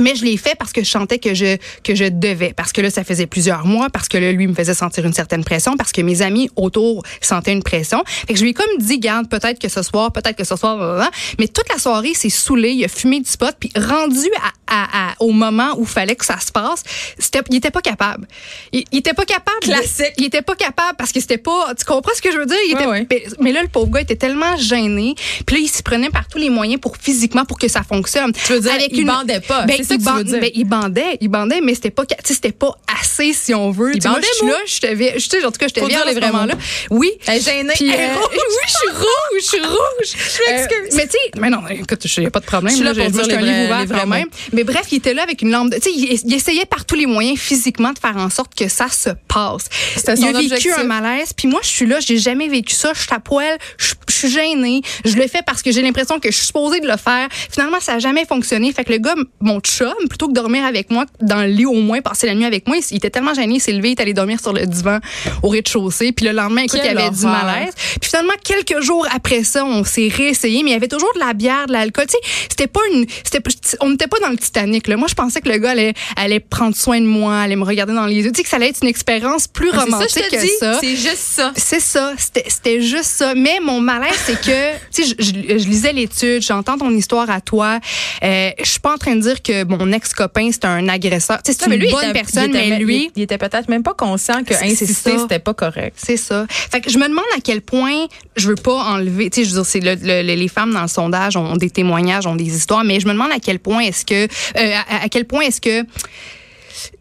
Mais 0.00 0.14
je 0.14 0.24
l'ai 0.24 0.36
fait 0.36 0.56
parce 0.58 0.72
que 0.72 0.82
je 0.82 0.90
sentais 0.90 1.18
que 1.18 1.34
je 1.34 1.56
que 1.82 1.94
je 1.94 2.04
devais 2.04 2.52
parce 2.52 2.72
que 2.72 2.80
là 2.80 2.90
ça 2.90 3.04
faisait 3.04 3.26
plusieurs 3.26 3.66
mois 3.66 3.90
parce 3.90 4.08
que 4.08 4.18
là 4.18 4.32
lui 4.32 4.46
me 4.46 4.54
faisait 4.54 4.74
sentir 4.74 5.04
une 5.06 5.12
certaine 5.12 5.44
pression 5.44 5.76
parce 5.76 5.92
que 5.92 6.00
mes 6.00 6.22
amis 6.22 6.50
autour 6.56 7.02
sentaient 7.20 7.52
une 7.52 7.62
pression. 7.62 8.02
Fait 8.06 8.32
que 8.32 8.38
je 8.38 8.42
lui 8.42 8.50
ai 8.50 8.54
comme 8.54 8.66
dit 8.78 8.98
garde 8.98 9.28
peut-être 9.28 9.60
que 9.60 9.68
ce 9.68 9.82
soir, 9.82 10.12
peut-être 10.12 10.36
que 10.36 10.44
ce 10.44 10.56
soir 10.56 10.76
blablabla. 10.76 11.10
mais 11.38 11.48
toute 11.48 11.68
la 11.68 11.78
soirée 11.78 12.12
c'est 12.14 12.30
saoulé, 12.30 12.70
il 12.70 12.84
a 12.84 12.88
fumé 12.88 13.20
du 13.20 13.36
pot 13.36 13.54
puis 13.58 13.70
rendu 13.76 14.28
à, 14.66 14.82
à, 14.82 15.10
à, 15.10 15.14
au 15.20 15.30
moment 15.30 15.74
où 15.76 15.84
fallait 15.84 16.16
que 16.16 16.24
ça 16.24 16.40
se 16.40 16.50
passe, 16.50 16.82
c'était 17.18 17.42
il 17.50 17.56
était 17.56 17.70
pas 17.70 17.82
capable. 17.82 18.26
Il, 18.72 18.84
il 18.90 18.98
était 18.98 19.14
pas 19.14 19.24
capable. 19.24 19.60
Classique. 19.60 20.16
De, 20.16 20.22
il 20.22 20.24
était 20.24 20.42
pas 20.42 20.56
capable 20.56 20.96
parce 20.96 21.12
que 21.12 21.20
c'était 21.20 21.38
pas 21.38 21.72
tu 21.78 21.84
comprends 21.84 22.14
ce 22.14 22.22
que 22.22 22.32
je 22.32 22.38
veux 22.38 22.46
dire, 22.46 22.56
il 22.66 22.72
était, 22.72 22.86
ouais, 22.86 22.90
ouais. 22.90 23.06
Mais, 23.10 23.24
mais, 23.40 23.52
là 23.52 23.62
le 23.62 23.68
pauvre 23.68 23.90
gars 23.90 24.00
était 24.00 24.16
tellement 24.16 24.56
gêné, 24.56 25.14
puis 25.46 25.56
là 25.56 25.62
il 25.62 25.68
s'y 25.68 25.82
prenait 25.82 26.10
par 26.10 26.26
tous 26.28 26.38
les 26.38 26.50
moyens 26.50 26.80
pour 26.80 26.96
physiquement 26.96 27.44
pour 27.44 27.58
que 27.58 27.68
ça 27.68 27.82
fonctionne. 27.82 28.32
Tu 28.32 28.52
veux 28.52 28.60
dire 28.60 28.72
Avec 28.72 28.88
il 28.92 29.00
une, 29.00 29.06
bandait 29.06 29.40
pas. 29.40 29.64
Ben, 29.66 29.83
c'est 29.84 30.00
ça 30.00 30.12
que 30.12 30.18
tu 30.18 30.24
veux 30.24 30.24
dire. 30.24 30.40
Ben, 30.40 30.50
il 30.54 30.64
bandait, 30.64 31.18
il 31.20 31.28
bandait, 31.28 31.60
mais 31.60 31.74
c'était 31.74 31.90
pas, 31.90 32.04
c'était 32.24 32.52
pas 32.52 32.76
assez 33.00 33.32
si 33.32 33.54
on 33.54 33.70
veut. 33.70 33.92
Il 33.94 34.02
bandait, 34.02 34.26
moi, 34.42 34.56
je 34.66 34.72
suis 34.72 34.86
là, 34.86 34.96
je 34.96 35.08
te 35.08 35.18
je 35.18 35.28
sais, 35.28 35.44
en 35.44 35.50
tout 35.50 35.58
cas, 35.58 35.68
je 35.68 35.74
te 35.74 35.84
viens 35.84 36.04
vraiment 36.12 36.44
là. 36.44 36.54
Oui. 36.90 37.10
Elle 37.26 37.42
gênée. 37.42 37.72
Puis, 37.74 37.90
elle 37.90 38.00
est 38.00 38.10
euh, 38.10 38.14
rouge. 38.14 38.28
oui, 38.32 38.66
je 38.66 38.72
suis 38.72 38.88
rouge, 38.90 39.40
je 39.40 39.44
suis 39.44 39.60
rouge. 39.60 39.78
Je 40.44 40.52
m'excuse. 40.52 40.94
Euh, 40.94 40.96
mais 40.96 41.06
tu 41.06 41.12
sais, 41.12 41.40
mais 41.40 41.50
non, 41.50 41.66
écoute, 41.68 42.04
il 42.04 42.20
n'y 42.20 42.26
a 42.26 42.30
pas 42.30 42.40
de 42.40 42.44
problème. 42.44 42.70
Je 42.70 42.76
suis 42.76 42.84
là, 42.84 42.92
là 42.92 43.04
pour 43.04 43.12
dire 43.12 43.24
je 43.24 43.30
les 43.30 43.36
vrais, 43.36 43.66
ouvert 43.66 44.00
quand 44.00 44.06
même. 44.06 44.28
Mais 44.52 44.64
bref, 44.64 44.86
il 44.90 44.96
était 44.96 45.14
là 45.14 45.22
avec 45.22 45.42
une 45.42 45.50
lampe 45.50 45.70
de, 45.70 45.76
tu 45.76 45.82
sais, 45.82 45.90
il, 45.94 46.20
il, 46.24 46.34
essayait 46.34 46.66
par 46.66 46.84
tous 46.84 46.94
les 46.94 47.06
moyens 47.06 47.38
physiquement 47.38 47.92
de 47.92 47.98
faire 47.98 48.16
en 48.16 48.30
sorte 48.30 48.54
que 48.54 48.68
ça 48.68 48.88
se 48.88 49.10
passe. 49.28 49.68
C'était 49.96 50.14
il 50.14 50.24
a 50.24 50.32
vécu 50.32 50.46
objectif. 50.46 50.78
un 50.78 50.84
malaise, 50.84 51.32
puis 51.32 51.48
moi, 51.48 51.60
je 51.62 51.68
suis 51.68 51.86
là, 51.86 52.00
j'ai 52.00 52.18
jamais 52.18 52.48
vécu 52.48 52.74
ça, 52.74 52.92
je 52.94 53.00
suis 53.00 53.12
à 53.12 53.20
poil, 53.20 53.58
je, 53.78 53.94
je 54.08 54.14
suis 54.14 54.30
gênée, 54.30 54.82
je 55.04 55.16
le 55.16 55.26
fais 55.26 55.42
parce 55.46 55.62
que 55.62 55.70
j'ai 55.70 55.82
l'impression 55.82 56.18
que 56.18 56.30
je 56.30 56.36
suis 56.36 56.46
supposée 56.46 56.80
de 56.80 56.86
le 56.86 56.96
faire. 56.96 57.28
Finalement, 57.50 57.80
ça 57.80 57.94
n'a 57.94 57.98
jamais 57.98 58.24
fonctionné. 58.24 58.72
Fait 58.72 58.84
que 58.84 58.92
le 58.92 58.98
gars, 58.98 59.14
mon 59.40 59.60
chum, 59.76 59.94
plutôt 60.08 60.26
que 60.26 60.32
de 60.32 60.40
dormir 60.40 60.64
avec 60.64 60.90
moi 60.90 61.06
dans 61.20 61.40
le 61.40 61.48
lit 61.48 61.66
au 61.66 61.74
moins, 61.74 62.00
passer 62.00 62.26
la 62.26 62.34
nuit 62.34 62.44
avec 62.44 62.66
moi, 62.66 62.76
il 62.90 62.96
était 62.96 63.10
tellement 63.10 63.34
gêné, 63.34 63.56
il 63.56 63.60
s'est 63.60 63.72
levé, 63.72 63.90
il 63.90 63.92
est 63.92 64.00
allé 64.00 64.14
dormir 64.14 64.40
sur 64.40 64.52
le 64.52 64.66
divan 64.66 64.98
au 65.42 65.48
rez-de-chaussée. 65.48 66.12
Puis 66.12 66.26
le 66.26 66.32
lendemain, 66.32 66.62
écoute, 66.62 66.80
Quelle 66.82 66.92
il 66.92 66.98
avait 66.98 67.14
du 67.14 67.24
malaise. 67.24 67.74
Puis 68.00 68.10
finalement, 68.10 68.34
quelques 68.42 68.80
jours 68.80 69.06
après 69.14 69.44
ça, 69.44 69.64
on 69.64 69.84
s'est 69.84 70.08
réessayé, 70.08 70.62
mais 70.62 70.70
il 70.70 70.72
y 70.74 70.76
avait 70.76 70.88
toujours 70.88 71.12
de 71.14 71.20
la 71.20 71.32
bière, 71.32 71.66
de 71.66 71.72
l'alcool. 71.72 72.06
Tu 72.06 72.12
sais, 72.12 72.46
c'était 72.50 72.66
pas 72.66 72.80
une, 72.92 73.06
c'était, 73.24 73.40
on 73.80 73.90
n'était 73.90 74.06
pas 74.06 74.18
dans 74.20 74.28
le 74.28 74.36
Titanic. 74.36 74.88
Là. 74.88 74.96
Moi, 74.96 75.08
je 75.08 75.14
pensais 75.14 75.40
que 75.40 75.48
le 75.48 75.58
gars 75.58 75.70
allait, 75.70 75.94
allait 76.16 76.40
prendre 76.40 76.76
soin 76.76 77.00
de 77.00 77.06
moi, 77.06 77.40
allait 77.40 77.56
me 77.56 77.64
regarder 77.64 77.94
dans 77.94 78.06
les 78.06 78.16
yeux. 78.16 78.32
Tu 78.32 78.38
sais, 78.38 78.42
que 78.44 78.48
ça 78.48 78.56
allait 78.56 78.68
être 78.68 78.82
une 78.82 78.88
expérience 78.88 79.48
plus 79.48 79.70
Ah, 79.72 79.80
romantique 79.80 80.10
ça, 80.10 80.28
que 80.28 80.40
dis, 80.40 80.50
ça. 80.58 80.78
C'est 80.80 80.96
juste 80.96 81.16
ça. 81.16 81.52
C'est 81.56 81.80
ça. 81.80 82.12
C'était, 82.16 82.44
c'était 82.48 82.80
juste 82.80 83.10
ça. 83.10 83.34
Mais 83.34 83.58
mon 83.60 83.80
malaise, 83.80 84.14
c'est 84.24 84.40
que, 84.40 84.72
tu 84.94 85.04
sais, 85.04 85.14
je, 85.18 85.24
je, 85.24 85.58
je, 85.58 85.68
lisais 85.68 85.92
l'étude, 85.92 86.42
j'entends 86.42 86.78
ton 86.78 86.90
histoire 86.90 87.30
à 87.30 87.40
toi. 87.40 87.80
Euh, 88.22 88.50
je 88.58 88.68
suis 88.68 88.80
pas 88.80 88.92
en 88.92 88.98
train 88.98 89.16
de 89.16 89.20
dire 89.20 89.42
que 89.42 89.63
mon 89.68 89.92
ex-copain, 89.92 90.50
c'est 90.52 90.64
un 90.64 90.88
agresseur. 90.88 91.38
C'est 91.44 91.60
une 91.64 91.70
mais 91.70 91.76
lui, 91.76 91.90
bonne 91.90 92.00
il 92.04 92.10
était- 92.10 92.18
personne, 92.20 92.50
il 92.52 92.56
était- 92.56 92.68
mais 92.70 92.78
lui. 92.78 92.96
il, 93.06 93.10
il 93.16 93.22
était 93.22 93.38
peut-être 93.38 93.68
même 93.68 93.82
pas 93.82 93.94
conscient 93.94 94.42
que 94.44 94.54
insister 94.54 95.18
c'était 95.18 95.38
pas 95.38 95.54
correct. 95.54 95.96
C'est 95.96 96.16
ça. 96.16 96.46
Fait 96.48 96.80
que 96.80 96.90
je 96.90 96.98
me 96.98 97.08
demande 97.08 97.24
à 97.36 97.40
quel 97.42 97.60
point 97.60 98.06
je 98.36 98.48
veux 98.48 98.54
pas 98.54 98.82
enlever. 98.84 99.30
Tu 99.30 99.42
sais, 99.42 99.48
je 99.50 99.54
veux 99.54 99.62
dire, 99.62 99.66
c'est 99.66 99.80
le, 99.80 99.94
le- 100.22 100.34
les 100.34 100.48
femmes 100.48 100.72
dans 100.72 100.82
le 100.82 100.88
sondage 100.88 101.36
ont 101.36 101.56
des 101.56 101.70
témoignages, 101.70 102.26
ont 102.26 102.36
des 102.36 102.54
histoires, 102.56 102.84
mais 102.84 103.00
je 103.00 103.06
me 103.06 103.12
demande 103.12 103.32
à 103.32 103.38
quel 103.38 103.58
point 103.58 103.80
est-ce 103.80 104.04
que, 104.04 104.24
euh, 104.24 104.74
à, 104.90 105.04
à 105.04 105.08
quel 105.08 105.24
point 105.24 105.42
est-ce 105.42 105.60
que 105.60 105.84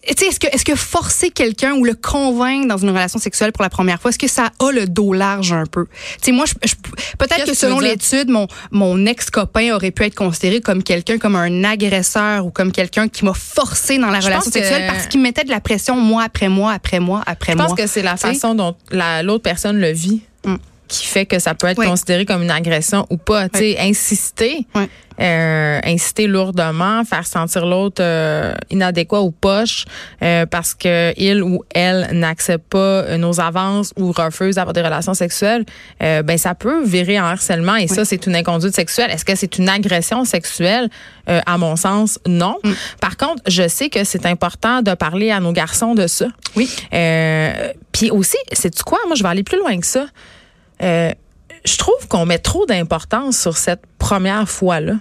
est-ce 0.04 0.40
que, 0.40 0.48
est-ce 0.48 0.66
que 0.66 0.76
forcer 0.76 1.30
quelqu'un 1.30 1.74
ou 1.74 1.86
le 1.86 1.94
convaincre 1.94 2.68
dans 2.68 2.78
une 2.78 2.90
relation 2.90 3.20
sexuelle 3.20 3.52
pour 3.52 3.64
la 3.64 3.70
première 3.70 4.02
fois, 4.02 4.10
est-ce 4.10 4.20
que 4.20 4.28
ça 4.28 4.52
a 4.60 4.72
le 4.72 4.86
dos 4.88 5.14
large 5.14 5.54
un 5.54 5.66
peu? 5.66 5.86
Tu 5.86 6.26
sais, 6.26 6.32
moi, 6.32 6.46
je, 6.46 6.74
peut-être 7.18 7.46
que 7.46 7.54
selon 7.54 7.80
l'étude, 7.80 8.30
mon, 8.30 8.48
mon 8.72 9.06
ex-copain 9.06 9.74
aurait 9.74 9.92
pu 9.92 10.04
être 10.04 10.16
considéré 10.16 10.62
comme 10.62 10.84
quelqu'un, 10.84 11.18
comme 11.18 11.36
un 11.36 11.64
agresseur 11.64 12.46
ou 12.46 12.52
comme 12.52 12.72
quelqu'un 12.72 13.08
qui 13.08 13.26
m'a 13.26 13.34
forcé 13.34 13.98
dans 13.98 14.10
la 14.10 14.20
relation 14.20 14.52
sexuelle 14.52 14.88
parce 14.88 15.08
qu'il 15.08 15.22
mettait 15.22 15.44
de 15.44 15.50
la 15.50 15.60
pression 15.60 15.96
mois 15.96 16.24
après 16.24 16.50
mois, 16.50 16.72
après 16.72 17.00
mois, 17.00 17.24
après 17.26 17.56
mois. 17.56 17.66
Je 17.66 17.70
pense 17.70 17.78
que 17.78 17.88
c'est 17.88 18.04
la 18.04 18.18
façon 18.18 18.56
dont 18.56 18.76
l'autre 18.92 19.44
personne 19.44 19.80
le 19.80 19.92
vit. 19.92 20.22
Mm 20.46 20.56
qui 20.88 21.06
fait 21.06 21.26
que 21.26 21.40
ça 21.40 21.54
peut 21.56 21.68
être 21.68 21.84
considéré 21.84 22.26
comme 22.26 22.44
une 22.44 22.52
agression 22.52 23.06
ou 23.10 23.18
pas. 23.18 23.50
Tu 23.50 23.60
sais, 23.60 23.80
insister, 23.80 24.66
euh, 25.20 25.80
insister 25.84 26.28
lourdement, 26.28 27.04
faire 27.06 27.28
sentir 27.28 27.66
l'autre 27.66 28.02
euh, 28.02 28.54
inadéquat 28.72 29.22
ou 29.22 29.32
poche 29.32 29.86
euh, 30.24 30.46
parce 30.46 30.74
que 30.74 31.14
il 31.18 31.44
ou 31.44 31.64
elle 31.74 32.10
n'accepte 32.14 32.68
pas 32.70 33.18
nos 33.18 33.40
avances 33.40 33.94
ou 33.98 34.12
refuse 34.12 34.56
d'avoir 34.56 34.74
des 34.74 34.82
relations 34.82 35.14
sexuelles, 35.14 35.66
ben 36.00 36.38
ça 36.38 36.56
peut 36.56 36.84
virer 36.84 37.20
en 37.20 37.26
harcèlement 37.26 37.76
et 37.76 37.88
ça 37.88 38.06
c'est 38.06 38.26
une 38.26 38.36
inconduite 38.36 38.76
sexuelle. 38.76 39.12
Est-ce 39.12 39.26
que 39.26 39.36
c'est 39.36 39.58
une 39.58 39.70
agression 39.70 40.26
sexuelle? 40.26 40.90
À 41.26 41.58
mon 41.58 41.78
sens, 41.78 42.20
non. 42.28 42.58
Mm. 42.64 42.72
Par 43.00 43.16
contre, 43.16 43.42
je 43.48 43.68
sais 43.68 43.90
que 43.90 44.04
c'est 44.04 44.26
important 44.26 44.82
de 44.82 44.94
parler 44.94 45.32
à 45.32 45.40
nos 45.40 45.54
garçons 45.54 45.96
de 45.96 46.08
ça. 46.08 46.28
Oui. 46.56 46.70
Puis 47.94 48.12
aussi, 48.12 48.38
c'est 48.52 48.72
tu 48.72 48.84
quoi? 48.84 49.00
Moi, 49.08 49.16
je 49.16 49.24
vais 49.24 49.30
aller 49.30 49.44
plus 49.44 49.60
loin 49.60 49.80
que 49.80 49.86
ça. 49.86 50.06
Euh, 50.82 51.12
je 51.66 51.78
trouve 51.78 52.08
qu'on 52.08 52.26
met 52.26 52.40
trop 52.40 52.66
d'importance 52.66 53.38
sur 53.38 53.58
cette 53.58 53.84
première 53.98 54.50
fois-là. 54.50 54.96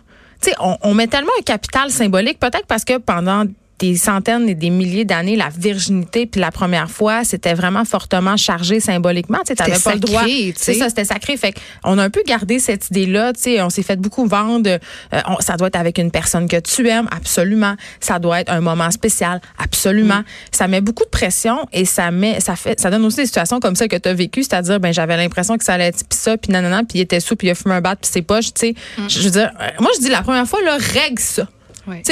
On, 0.61 0.77
on 0.83 0.95
met 0.95 1.07
tellement 1.07 1.33
un 1.39 1.43
capital 1.43 1.91
symbolique, 1.91 2.39
peut-être 2.39 2.67
parce 2.67 2.85
que 2.85 2.99
pendant 2.99 3.45
des 3.83 3.97
centaines 3.97 4.49
et 4.49 4.55
des 4.55 4.71
milliers 4.71 5.05
d'années, 5.05 5.35
la 5.35 5.49
virginité, 5.49 6.27
puis 6.27 6.41
la 6.41 6.53
première 6.53 6.89
fois, 6.89 7.25
c'était 7.25 7.53
vraiment 7.53 7.85
fortement 7.85 8.37
chargé 8.37 8.79
symboliquement. 8.79 9.39
Tu 9.45 9.55
n'avais 9.59 9.81
pas 9.81 9.95
le 9.95 9.99
droit. 9.99 10.23
C'est 10.55 10.75
ça, 10.75 10.89
c'était 10.89 11.05
sacré. 11.05 11.37
Fait 11.37 11.53
on 11.83 11.99
a 11.99 12.05
un 12.05 12.11
peu 12.11 12.23
gardé 12.25 12.61
cette 12.61 12.91
idée-là. 12.91 13.33
On 13.59 13.71
s'est 13.71 13.83
fait 13.83 13.97
beaucoup 13.97 14.25
vendre. 14.25 14.71
Euh, 14.71 15.21
ça 15.41 15.57
doit 15.57 15.67
être 15.67 15.77
avec 15.77 15.99
une 15.99 16.13
personne 16.13 16.49
que 16.49 16.61
tu 16.61 16.89
aimes, 16.89 17.09
absolument. 17.11 17.75
Ça 17.99 18.21
doit 18.21 18.43
être 18.43 18.53
un 18.53 18.61
moment 18.61 18.89
spécial, 18.93 19.41
absolument. 19.59 20.21
Mm. 20.21 20.25
Ça 20.53 20.69
met 20.69 20.81
beaucoup 20.81 21.05
de 21.05 21.11
pression 21.11 21.67
et 21.73 21.85
ça 21.85 22.13
met, 22.13 22.39
ça 22.39 22.55
fait, 22.55 22.79
ça 22.79 22.89
donne 22.89 23.05
aussi 23.05 23.17
des 23.17 23.27
situations 23.27 23.59
comme 23.59 23.75
ça 23.75 23.89
que 23.89 23.97
tu 23.97 24.09
as 24.09 24.15
vécu, 24.15 24.45
c'est-à-dire, 24.45 24.79
ben 24.79 24.93
j'avais 24.95 25.17
l'impression 25.17 25.59
que 25.59 25.65
ça 25.65 25.75
allait 25.75 25.89
être 25.89 26.07
pis 26.09 26.17
ça, 26.17 26.37
puis 26.37 26.53
nanana, 26.53 26.85
puis 26.85 26.99
il 26.99 27.01
était 27.01 27.19
sous, 27.19 27.35
puis 27.35 27.49
il 27.49 27.51
a 27.51 27.57
fumé 27.57 27.75
un 27.75 27.81
bat, 27.81 27.97
puis 27.97 28.09
c'est 28.13 28.23
pas, 28.23 28.41
tu 28.41 28.51
sais. 28.55 28.75
Mm. 28.97 29.09
Je 29.09 29.23
veux 29.23 29.31
dire, 29.31 29.51
euh, 29.61 29.67
moi 29.81 29.91
je 29.97 30.03
dis 30.03 30.09
la 30.09 30.23
première 30.23 30.47
fois, 30.47 30.63
là, 30.63 30.77
règle 30.77 31.19
ça. 31.19 31.49
Ouais. 31.87 32.03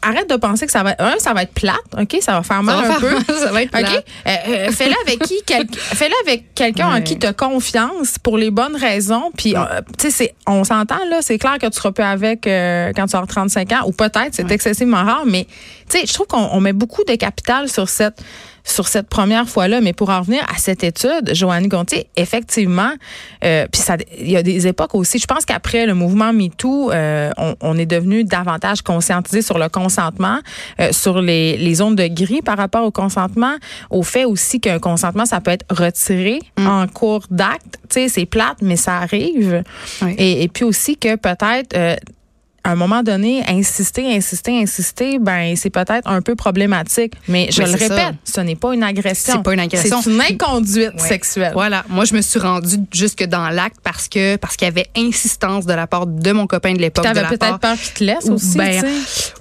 Arrête 0.00 0.28
de 0.30 0.36
penser 0.36 0.64
que 0.64 0.72
ça 0.72 0.82
va 0.82 0.92
être 0.92 1.02
un, 1.02 1.18
ça 1.18 1.34
va 1.34 1.42
être 1.42 1.52
plate, 1.52 1.76
ok, 1.98 2.16
ça 2.20 2.32
va 2.32 2.42
faire 2.42 2.62
mal 2.62 2.90
un 2.90 2.98
peu, 2.98 3.14
ça 3.38 3.52
va 3.52 3.62
être 3.62 3.70
plate. 3.70 3.98
ok. 3.98 4.04
Euh, 4.26 4.30
euh, 4.48 4.70
fais-le 4.70 4.94
avec 5.06 5.22
qui, 5.22 5.38
fais-le 5.76 6.14
avec 6.26 6.54
quelqu'un 6.54 6.96
en 6.96 7.02
qui 7.02 7.18
tu 7.18 7.26
as 7.26 7.34
confiance 7.34 8.18
pour 8.18 8.38
les 8.38 8.50
bonnes 8.50 8.76
raisons. 8.76 9.30
Puis, 9.36 9.54
euh, 9.54 9.80
tu 9.98 10.10
sais, 10.10 10.34
on 10.46 10.64
s'entend 10.64 11.04
là, 11.10 11.20
c'est 11.20 11.38
clair 11.38 11.58
que 11.58 11.66
tu 11.66 11.76
seras 11.76 11.92
plus 11.92 12.04
avec 12.04 12.42
quand 12.44 13.06
tu 13.06 13.16
auras 13.16 13.26
35 13.26 13.72
ans, 13.72 13.82
ou 13.86 13.92
peut-être, 13.92 14.30
c'est 14.32 14.50
excessivement 14.50 15.04
rare, 15.04 15.24
mais 15.26 15.46
tu 15.90 15.98
sais, 15.98 16.06
je 16.06 16.12
trouve 16.14 16.26
qu'on 16.26 16.60
met 16.60 16.72
beaucoup 16.72 17.04
de 17.04 17.14
capital 17.14 17.68
sur 17.68 17.88
cette 17.88 18.22
sur 18.64 18.88
cette 18.88 19.08
première 19.08 19.48
fois-là. 19.48 19.80
Mais 19.80 19.92
pour 19.92 20.10
en 20.10 20.20
revenir 20.20 20.42
à 20.48 20.58
cette 20.58 20.84
étude, 20.84 21.32
Joanne 21.32 21.68
Gontier, 21.68 22.08
effectivement, 22.16 22.92
euh, 23.44 23.66
puis 23.70 23.82
il 24.18 24.30
y 24.30 24.36
a 24.36 24.42
des 24.42 24.66
époques 24.66 24.94
aussi. 24.94 25.18
Je 25.18 25.26
pense 25.26 25.44
qu'après 25.44 25.86
le 25.86 25.94
mouvement 25.94 26.32
MeToo, 26.32 26.90
euh, 26.90 27.30
on, 27.36 27.54
on, 27.60 27.78
est 27.78 27.86
devenu 27.86 28.24
davantage 28.24 28.82
conscientisé 28.82 29.42
sur 29.42 29.58
le 29.58 29.68
consentement, 29.68 30.38
euh, 30.80 30.92
sur 30.92 31.20
les, 31.20 31.56
les 31.56 31.74
zones 31.74 31.96
de 31.96 32.06
gris 32.06 32.42
par 32.42 32.56
rapport 32.56 32.84
au 32.84 32.90
consentement, 32.90 33.54
au 33.90 34.02
fait 34.02 34.24
aussi 34.24 34.60
qu'un 34.60 34.78
consentement, 34.78 35.26
ça 35.26 35.40
peut 35.40 35.50
être 35.50 35.66
retiré 35.70 36.40
mm. 36.58 36.66
en 36.66 36.86
cours 36.86 37.24
d'acte. 37.30 37.78
Tu 37.88 37.94
sais, 37.94 38.08
c'est 38.08 38.26
plate, 38.26 38.58
mais 38.62 38.76
ça 38.76 38.98
arrive. 38.98 39.62
Et, 40.18 40.42
et, 40.42 40.48
puis 40.48 40.64
aussi 40.64 40.96
que 40.96 41.16
peut-être 41.16 41.76
euh, 41.76 41.96
à 42.64 42.70
un 42.70 42.74
moment 42.76 43.02
donné, 43.02 43.42
insister, 43.48 44.14
insister, 44.14 44.56
insister, 44.56 45.18
ben 45.18 45.56
c'est 45.56 45.70
peut-être 45.70 46.08
un 46.08 46.22
peu 46.22 46.36
problématique. 46.36 47.14
Mais 47.26 47.48
je 47.50 47.62
le 47.62 47.70
répète, 47.70 48.14
ce 48.24 48.40
n'est 48.40 48.54
pas 48.54 48.72
une 48.72 48.84
agression. 48.84 49.34
C'est 49.36 49.42
pas 49.42 49.52
une 49.52 49.60
agression. 49.60 50.00
C'est 50.00 50.10
une 50.10 50.20
inconduite 50.20 50.98
sexuelle. 51.00 51.52
Voilà. 51.54 51.84
Moi, 51.88 52.04
je 52.04 52.14
me 52.14 52.20
suis 52.20 52.38
rendue 52.38 52.76
jusque 52.92 53.24
dans 53.24 53.48
l'acte 53.48 53.78
parce 53.82 54.08
que 54.08 54.36
parce 54.36 54.56
qu'il 54.56 54.66
y 54.66 54.70
avait 54.70 54.86
insistance 54.96 55.66
de 55.66 55.72
la 55.72 55.88
part 55.88 56.06
de 56.06 56.32
mon 56.32 56.46
copain 56.46 56.74
de 56.74 56.78
l'époque. 56.78 57.04
T'avais 57.04 57.26
peut-être 57.26 57.58
peur 57.58 57.76
qu'il 57.76 57.92
te 57.94 58.04
laisse 58.04 58.28
aussi. 58.28 58.56
Ben, 58.56 58.84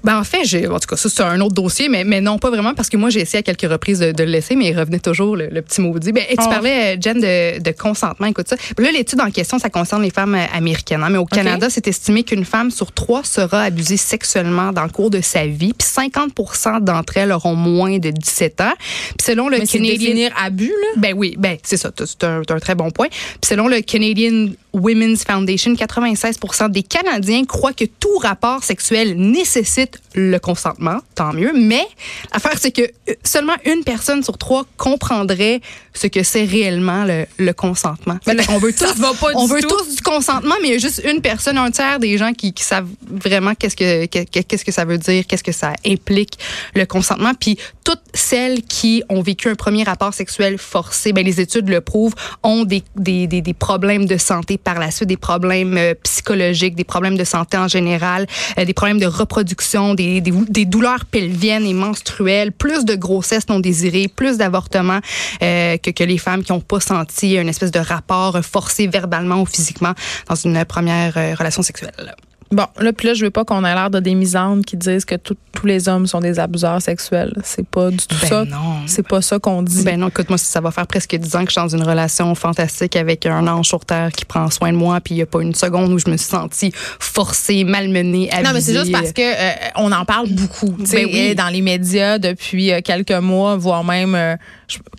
ben, 0.03 0.17
en 0.17 0.23
fait, 0.23 0.43
j'ai 0.43 0.67
en 0.67 0.79
tout 0.79 0.87
cas 0.87 0.95
ça 0.95 1.09
c'est 1.09 1.21
un 1.21 1.39
autre 1.41 1.53
dossier, 1.53 1.89
mais 1.89 2.03
mais 2.03 2.21
non 2.21 2.39
pas 2.39 2.49
vraiment 2.49 2.73
parce 2.73 2.89
que 2.89 2.97
moi 2.97 3.11
j'ai 3.11 3.21
essayé 3.21 3.39
à 3.39 3.43
quelques 3.43 3.69
reprises 3.69 3.99
de, 3.99 4.23
le 4.23 4.31
laisser, 4.31 4.55
mais 4.55 4.69
il 4.69 4.77
revenait 4.77 4.99
toujours 4.99 5.35
le, 5.35 5.61
petit 5.61 5.81
maudit. 5.81 6.11
Ben, 6.11 6.23
et 6.27 6.35
tu 6.35 6.43
oh. 6.45 6.49
parlais 6.49 6.97
Jen 6.99 7.19
de, 7.19 7.59
de, 7.59 7.71
consentement. 7.71 8.25
Écoute 8.27 8.47
ça. 8.47 8.55
Là, 8.77 8.91
l'étude 8.91 9.21
en 9.21 9.29
question, 9.29 9.59
ça 9.59 9.69
concerne 9.69 10.01
les 10.01 10.09
femmes 10.09 10.35
euh, 10.35 10.45
américaines. 10.53 11.03
Hein, 11.03 11.09
mais 11.09 11.17
au 11.17 11.25
Canada, 11.25 11.67
c'est 11.69 11.87
estimé 11.87 12.23
qu'une 12.23 12.45
femme 12.45 12.71
sur 12.71 12.91
trois 12.91 13.10
sera 13.23 13.63
abusée 13.63 13.97
sexuellement 13.97 14.71
dans 14.71 14.83
le 14.83 14.89
cours 14.89 15.09
de 15.09 15.21
sa 15.21 15.45
vie. 15.45 15.73
Puis 15.73 15.87
50% 15.87 16.83
d'entre 16.83 17.17
elles 17.17 17.31
auront 17.31 17.55
moins 17.55 17.97
de 17.97 18.09
17 18.09 18.61
ans. 18.61 18.73
Puis 19.17 19.25
selon 19.25 19.49
le 19.49 19.59
Mais 19.59 19.67
Canadian 19.67 20.29
abus 20.37 20.67
là? 20.67 20.87
Ben 20.97 21.13
oui, 21.15 21.35
ben 21.37 21.57
c'est 21.63 21.77
ça, 21.77 21.91
c'est 21.97 22.23
un, 22.23 22.41
un, 22.41 22.59
très 22.59 22.75
bon 22.75 22.91
point. 22.91 23.07
Puis 23.09 23.49
selon 23.49 23.67
le 23.67 23.81
Canadian 23.81 24.49
Women's 24.73 25.23
Foundation, 25.23 25.73
96% 25.73 26.69
des 26.69 26.83
Canadiens 26.83 27.43
croient 27.45 27.73
que 27.73 27.85
tout 27.85 28.17
rapport 28.17 28.63
sexuel 28.63 29.15
nécessite 29.17 29.99
le 30.15 30.37
consentement, 30.39 30.99
tant 31.15 31.33
mieux. 31.33 31.51
Mais 31.53 31.85
l'affaire, 32.33 32.57
c'est 32.57 32.71
que 32.71 32.81
euh, 32.81 33.13
seulement 33.23 33.55
une 33.65 33.83
personne 33.83 34.23
sur 34.23 34.37
trois 34.37 34.65
comprendrait 34.77 35.61
ce 35.93 36.07
que 36.07 36.23
c'est 36.23 36.45
réellement 36.45 37.03
le, 37.03 37.25
le 37.37 37.53
consentement. 37.53 38.17
on 38.49 38.57
veut 38.57 38.73
tous, 38.77 38.93
on 39.35 39.45
veut 39.45 39.61
tous 39.61 39.95
du 39.95 40.01
consentement, 40.01 40.55
mais 40.61 40.69
il 40.69 40.71
y 40.73 40.75
a 40.75 40.79
juste 40.79 41.01
une 41.05 41.21
personne, 41.21 41.57
un 41.57 41.71
tiers 41.71 41.99
des 41.99 42.17
gens 42.17 42.33
qui, 42.33 42.53
qui 42.53 42.63
savent 42.63 42.87
vraiment 43.09 43.55
qu'est-ce 43.55 43.75
que 43.75 44.05
qu'est-ce 44.05 44.65
que 44.65 44.71
ça 44.71 44.85
veut 44.85 44.97
dire, 44.97 45.25
qu'est-ce 45.27 45.43
que 45.43 45.51
ça 45.51 45.73
implique 45.85 46.37
le 46.75 46.85
consentement. 46.85 47.33
Puis 47.33 47.57
toutes 47.83 48.01
celles 48.13 48.61
qui 48.63 49.03
ont 49.09 49.21
vécu 49.21 49.49
un 49.49 49.55
premier 49.55 49.83
rapport 49.83 50.13
sexuel 50.13 50.57
forcé, 50.57 51.13
ben 51.13 51.25
les 51.25 51.39
études 51.39 51.69
le 51.69 51.81
prouvent, 51.81 52.15
ont 52.43 52.63
des, 52.63 52.83
des, 52.95 53.27
des, 53.27 53.41
des 53.41 53.53
problèmes 53.53 54.05
de 54.05 54.17
santé 54.17 54.57
par 54.57 54.79
la 54.79 54.91
suite, 54.91 55.09
des 55.09 55.17
problèmes 55.17 55.77
euh, 55.77 55.93
psychologiques, 56.03 56.75
des 56.75 56.83
problèmes 56.83 57.17
de 57.17 57.23
santé 57.23 57.57
en 57.57 57.67
général, 57.67 58.27
euh, 58.57 58.65
des 58.65 58.73
problèmes 58.73 58.99
de 58.99 59.05
reproduction, 59.05 59.93
des, 59.93 60.21
des, 60.21 60.65
douleurs 60.65 61.05
pelviennes 61.05 61.65
et 61.65 61.73
menstruelles, 61.73 62.51
plus 62.51 62.85
de 62.85 62.95
grossesse 62.95 63.47
non 63.49 63.59
désirée, 63.59 64.07
plus 64.07 64.37
d'avortements 64.37 64.99
euh, 65.41 65.77
que, 65.77 65.91
que 65.91 66.03
les 66.03 66.17
femmes 66.17 66.43
qui 66.43 66.51
n'ont 66.51 66.59
pas 66.59 66.79
senti 66.79 67.35
une 67.35 67.49
espèce 67.49 67.71
de 67.71 67.79
rapport 67.79 68.39
forcé 68.43 68.87
verbalement 68.87 69.41
ou 69.41 69.45
physiquement 69.45 69.93
dans 70.27 70.35
une 70.35 70.63
première 70.65 71.13
relation 71.37 71.61
sexuelle. 71.61 72.15
Bon, 72.51 72.65
là, 72.79 72.91
puis 72.91 73.07
là, 73.07 73.13
je 73.13 73.23
veux 73.23 73.31
pas 73.31 73.45
qu'on 73.45 73.63
ait 73.63 73.73
l'air 73.73 73.89
de 73.89 73.99
des 73.99 74.15
misandes 74.15 74.65
qui 74.65 74.75
disent 74.75 75.05
que 75.05 75.15
tous 75.15 75.37
les 75.63 75.87
hommes 75.87 76.07
sont 76.07 76.19
des 76.19 76.39
abuseurs 76.39 76.81
sexuels. 76.81 77.33
C'est 77.43 77.65
pas 77.65 77.89
du 77.89 77.97
tout 77.97 78.15
ben 78.21 78.27
ça. 78.27 78.45
Non. 78.45 78.75
C'est 78.87 79.07
pas 79.07 79.21
ça 79.21 79.39
qu'on 79.39 79.61
dit. 79.61 79.83
Ben 79.83 79.99
non, 79.99 80.09
écoute-moi, 80.09 80.37
ça 80.37 80.59
va 80.59 80.71
faire 80.71 80.87
presque 80.87 81.15
dix 81.15 81.35
ans 81.35 81.45
que 81.45 81.51
je 81.51 81.51
suis 81.51 81.61
dans 81.61 81.75
une 81.75 81.83
relation 81.83 82.33
fantastique 82.35 82.95
avec 82.95 83.25
un 83.25 83.47
ange 83.47 83.67
sur 83.67 83.85
terre 83.85 84.11
qui 84.11 84.25
prend 84.25 84.49
soin 84.49 84.71
de 84.71 84.77
moi, 84.77 84.99
puis 84.99 85.15
il 85.15 85.17
y 85.19 85.21
a 85.21 85.25
pas 85.25 85.41
une 85.41 85.55
seconde 85.55 85.91
où 85.93 85.99
je 85.99 86.09
me 86.09 86.17
suis 86.17 86.29
sentie 86.29 86.71
forcée, 86.99 87.63
malmenée, 87.63 88.29
abusée. 88.31 88.47
Non, 88.47 88.53
mais 88.53 88.61
c'est 88.61 88.73
juste 88.73 88.91
parce 88.91 89.13
que 89.13 89.21
euh, 89.21 89.53
on 89.77 89.91
en 89.91 90.03
parle 90.05 90.29
beaucoup, 90.29 90.75
tu 90.79 90.85
sais, 90.85 91.05
ben 91.05 91.35
dans 91.35 91.49
les 91.49 91.61
médias 91.61 92.17
depuis 92.17 92.71
euh, 92.71 92.81
quelques 92.83 93.11
mois, 93.11 93.55
voire 93.55 93.83
même 93.83 94.15
euh, 94.15 94.35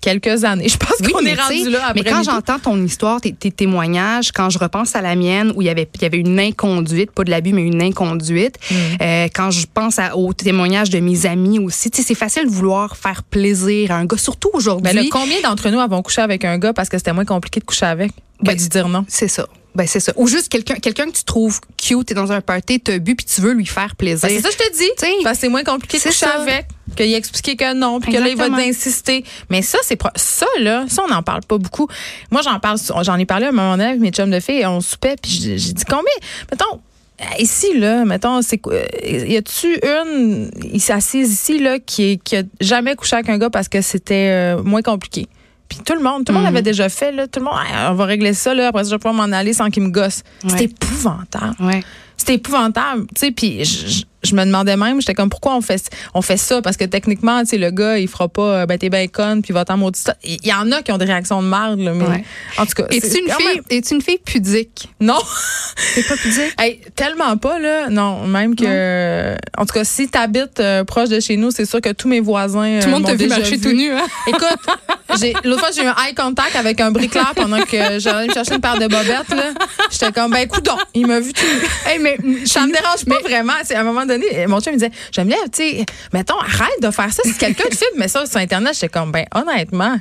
quelques 0.00 0.44
années. 0.44 0.68
Je 0.72 0.76
pense 0.78 0.96
qu'on 1.06 1.24
est 1.24 1.34
rendu 1.34 1.70
là 1.70 1.88
après. 1.88 2.02
Mais 2.02 2.10
quand 2.10 2.22
j'entends 2.22 2.58
ton 2.58 2.82
histoire, 2.82 3.20
tes, 3.20 3.32
tes, 3.32 3.50
témoignages, 3.50 4.32
quand 4.32 4.48
je 4.48 4.58
repense 4.58 4.96
à 4.96 5.02
la 5.02 5.14
mienne 5.14 5.52
où 5.54 5.62
il 5.62 5.66
y 5.66 5.68
avait, 5.68 5.88
il 5.94 6.02
y 6.02 6.04
avait 6.06 6.18
une 6.18 6.38
inconduite, 6.38 7.10
pas 7.10 7.24
de 7.24 7.30
la 7.30 7.41
mais 7.50 7.62
une 7.62 7.82
inconduite. 7.82 8.56
Mm. 8.70 8.74
Euh, 9.00 9.28
quand 9.34 9.50
je 9.50 9.66
pense 9.72 9.98
à, 9.98 10.16
aux 10.16 10.32
témoignages 10.32 10.90
de 10.90 11.00
mes 11.00 11.26
amis 11.26 11.58
aussi, 11.58 11.90
c'est 11.92 12.14
facile 12.14 12.44
de 12.44 12.50
vouloir 12.50 12.96
faire 12.96 13.22
plaisir 13.24 13.90
à 13.90 13.96
un 13.96 14.04
gars, 14.04 14.18
surtout 14.18 14.50
aujourd'hui. 14.52 14.94
Ben, 14.94 15.08
combien 15.10 15.40
d'entre 15.42 15.70
nous 15.70 15.80
avons 15.80 16.02
couché 16.02 16.20
avec 16.20 16.44
un 16.44 16.58
gars 16.58 16.72
parce 16.72 16.88
que 16.88 16.98
c'était 16.98 17.12
moins 17.12 17.24
compliqué 17.24 17.58
de 17.58 17.64
coucher 17.64 17.86
avec 17.86 18.12
que 18.12 18.46
ben, 18.46 18.56
de 18.56 18.68
dire 18.68 18.88
non? 18.88 19.04
C'est 19.08 19.28
ça. 19.28 19.46
Ben 19.74 19.86
c'est 19.86 20.00
ça. 20.00 20.12
Ou 20.16 20.26
juste 20.26 20.50
quelqu'un 20.50 20.74
quelqu'un 20.74 21.06
que 21.06 21.16
tu 21.16 21.24
trouves 21.24 21.60
cute, 21.78 22.06
t'es 22.06 22.14
dans 22.14 22.30
un 22.30 22.42
party, 22.42 22.80
t'as 22.80 22.98
bu 22.98 23.14
puis 23.14 23.24
tu 23.24 23.40
veux 23.40 23.52
lui 23.52 23.64
faire 23.64 23.96
plaisir. 23.96 24.28
Ben, 24.28 24.36
c'est 24.36 24.42
ça 24.42 24.48
que 24.48 24.64
je 24.64 24.68
te 24.68 24.76
dis. 24.76 25.22
Parce 25.22 25.36
que 25.36 25.40
c'est 25.42 25.48
moins 25.48 25.64
compliqué 25.64 25.98
de 25.98 26.02
coucher 26.02 26.26
avec, 26.26 26.66
qu'il 26.94 27.14
expliqué 27.14 27.56
que 27.56 27.72
non, 27.72 27.98
puis 28.00 28.12
que 28.12 28.18
là 28.18 28.28
il 28.28 28.36
va 28.36 28.50
t'insister. 28.50 29.24
Mais 29.48 29.62
ça 29.62 29.78
c'est 29.82 29.98
ça 30.16 30.46
là, 30.60 30.84
ça 30.88 31.02
on 31.06 31.08
n'en 31.08 31.22
parle 31.22 31.42
pas 31.42 31.56
beaucoup. 31.56 31.88
Moi 32.30 32.42
j'en 32.42 32.60
parle 32.60 32.78
j'en 33.02 33.16
ai 33.16 33.24
parlé 33.24 33.46
à 33.46 33.48
un 33.48 33.52
moment 33.52 33.72
donné 33.72 33.84
avec 33.90 34.00
mes 34.00 34.10
chums 34.10 34.30
de 34.30 34.40
filles 34.40 34.60
et 34.60 34.66
on 34.66 34.80
soupait 34.80 35.16
puis 35.20 35.30
j'ai 35.30 35.72
dit 35.72 35.84
combien? 35.86 36.04
Mettons 36.50 36.80
Ici, 37.38 37.78
là, 37.78 38.04
mettons, 38.04 38.42
c'est 38.42 38.58
quoi? 38.58 38.74
Y 39.04 39.36
a-tu 39.36 39.78
une, 39.82 40.50
il 40.72 40.80
s'assise 40.80 41.32
ici, 41.32 41.58
là, 41.58 41.78
qui, 41.78 42.18
qui 42.18 42.36
a 42.36 42.42
jamais 42.60 42.94
couché 42.94 43.16
avec 43.16 43.28
un 43.28 43.38
gars 43.38 43.50
parce 43.50 43.68
que 43.68 43.80
c'était 43.80 44.30
euh, 44.30 44.62
moins 44.62 44.82
compliqué? 44.82 45.26
Puis 45.68 45.80
tout 45.84 45.94
le 45.94 46.02
monde, 46.02 46.24
tout 46.24 46.32
le 46.32 46.38
monde 46.38 46.48
mhm. 46.48 46.54
avait 46.54 46.62
déjà 46.62 46.88
fait, 46.88 47.12
là. 47.12 47.26
Tout 47.26 47.40
le 47.40 47.46
monde, 47.46 47.54
on 47.88 47.94
va 47.94 48.04
régler 48.04 48.34
ça, 48.34 48.54
là. 48.54 48.68
Après 48.68 48.84
ça, 48.84 48.90
je 48.90 48.94
vais 48.94 48.98
pouvoir 48.98 49.14
m'en 49.14 49.34
aller 49.34 49.52
sans 49.52 49.70
qu'il 49.70 49.82
me 49.82 49.88
gosse. 49.88 50.22
C'était 50.46 50.64
épouvantable. 50.64 51.56
Ouais. 51.60 51.82
C'était 52.16 52.34
épouvantable. 52.34 53.06
Tu 53.14 53.26
sais, 53.26 53.30
puis 53.30 53.64
je 54.22 54.34
me 54.34 54.44
demandais 54.44 54.76
même, 54.76 55.00
j'étais 55.00 55.14
comme 55.14 55.30
pourquoi 55.30 55.56
on 55.56 55.60
fait 55.60 55.90
on 56.14 56.22
fait 56.22 56.36
ça? 56.36 56.62
Parce 56.62 56.76
que 56.76 56.84
techniquement, 56.84 57.40
tu 57.40 57.48
sais 57.48 57.58
le 57.58 57.70
gars, 57.70 57.98
il 57.98 58.08
fera 58.08 58.28
pas 58.28 58.66
ben 58.66 58.78
t'es 58.78 58.88
bien 58.88 59.06
conne 59.08 59.42
puis 59.42 59.52
va 59.52 59.64
t'en 59.64 59.76
maudit. 59.76 60.02
Il 60.24 60.46
y 60.46 60.52
en 60.52 60.70
a 60.72 60.82
qui 60.82 60.92
ont 60.92 60.98
des 60.98 61.04
réactions 61.04 61.42
de 61.42 61.48
merde 61.48 61.80
là, 61.80 61.92
mais 61.94 62.24
en 62.58 62.66
tout 62.66 62.74
cas, 62.74 62.86
es-tu 62.90 63.18
une 63.18 63.30
fille 63.30 63.60
es-tu 63.70 63.94
une 63.94 64.02
fille 64.02 64.18
pudique? 64.24 64.88
Non. 65.00 65.18
T'es 65.94 66.02
pas 66.02 66.16
pudique? 66.16 66.54
Hey, 66.58 66.80
tellement 66.94 67.36
pas 67.38 67.58
là, 67.58 67.88
non, 67.88 68.26
même 68.26 68.54
que 68.54 69.34
en 69.56 69.66
tout 69.66 69.74
cas 69.74 69.84
si 69.84 70.08
t'habites 70.08 70.60
euh, 70.60 70.84
proche 70.84 71.08
de 71.08 71.18
chez 71.18 71.36
nous, 71.36 71.50
c'est 71.50 71.64
sûr 71.64 71.80
que 71.80 71.90
tous 71.90 72.08
mes 72.08 72.20
voisins 72.20 72.78
Tout 72.80 72.86
le 72.86 72.92
monde 72.92 73.04
t'a 73.04 73.14
vu 73.14 73.26
marcher 73.26 73.58
tout 73.58 73.72
nu 73.72 73.90
hein? 73.90 74.06
Écoute, 74.26 74.42
l'autre 75.44 75.60
fois 75.60 75.70
j'ai 75.74 75.82
eu 75.82 75.86
un 75.86 75.94
eye 76.06 76.14
contact 76.14 76.56
avec 76.56 76.80
un 76.80 76.90
bricoleur 76.90 77.32
pendant 77.34 77.60
que 77.62 77.98
j'allais 77.98 78.28
me 78.28 78.32
chercher 78.32 78.54
une 78.54 78.60
paire 78.60 78.78
de 78.78 78.86
bobettes 78.86 79.28
là. 79.30 79.52
J'étais 79.90 80.12
comme 80.12 80.32
ben 80.32 80.40
écoute 80.40 80.64
donc, 80.64 80.80
il 80.94 81.06
m'a 81.06 81.20
vu 81.20 81.32
tout. 81.32 81.42
Hey, 81.86 81.98
mais 81.98 82.16
ça 82.46 82.66
me 82.66 82.72
dérange 82.72 83.04
pas 83.04 83.20
vraiment, 83.20 83.54
c'est 83.64 83.74
à 83.74 83.80
un 83.80 83.84
moment 83.84 84.06
donné, 84.06 84.46
mon 84.46 84.60
chum 84.60 84.72
me 84.72 84.78
disait, 84.78 84.92
j'aime 85.12 85.28
bien, 85.28 85.38
tu 85.52 85.62
sais, 85.62 85.86
mettons, 86.12 86.38
arrête 86.38 86.80
de 86.80 86.90
faire 86.90 87.12
ça. 87.12 87.22
Si 87.24 87.34
quelqu'un 87.34 87.68
te 87.68 87.76
filme, 87.76 87.98
met 87.98 88.08
ça 88.08 88.26
sur 88.26 88.38
Internet, 88.38 88.74
j'étais 88.74 88.88
comme, 88.88 89.12
ben, 89.12 89.26
honnêtement. 89.34 89.96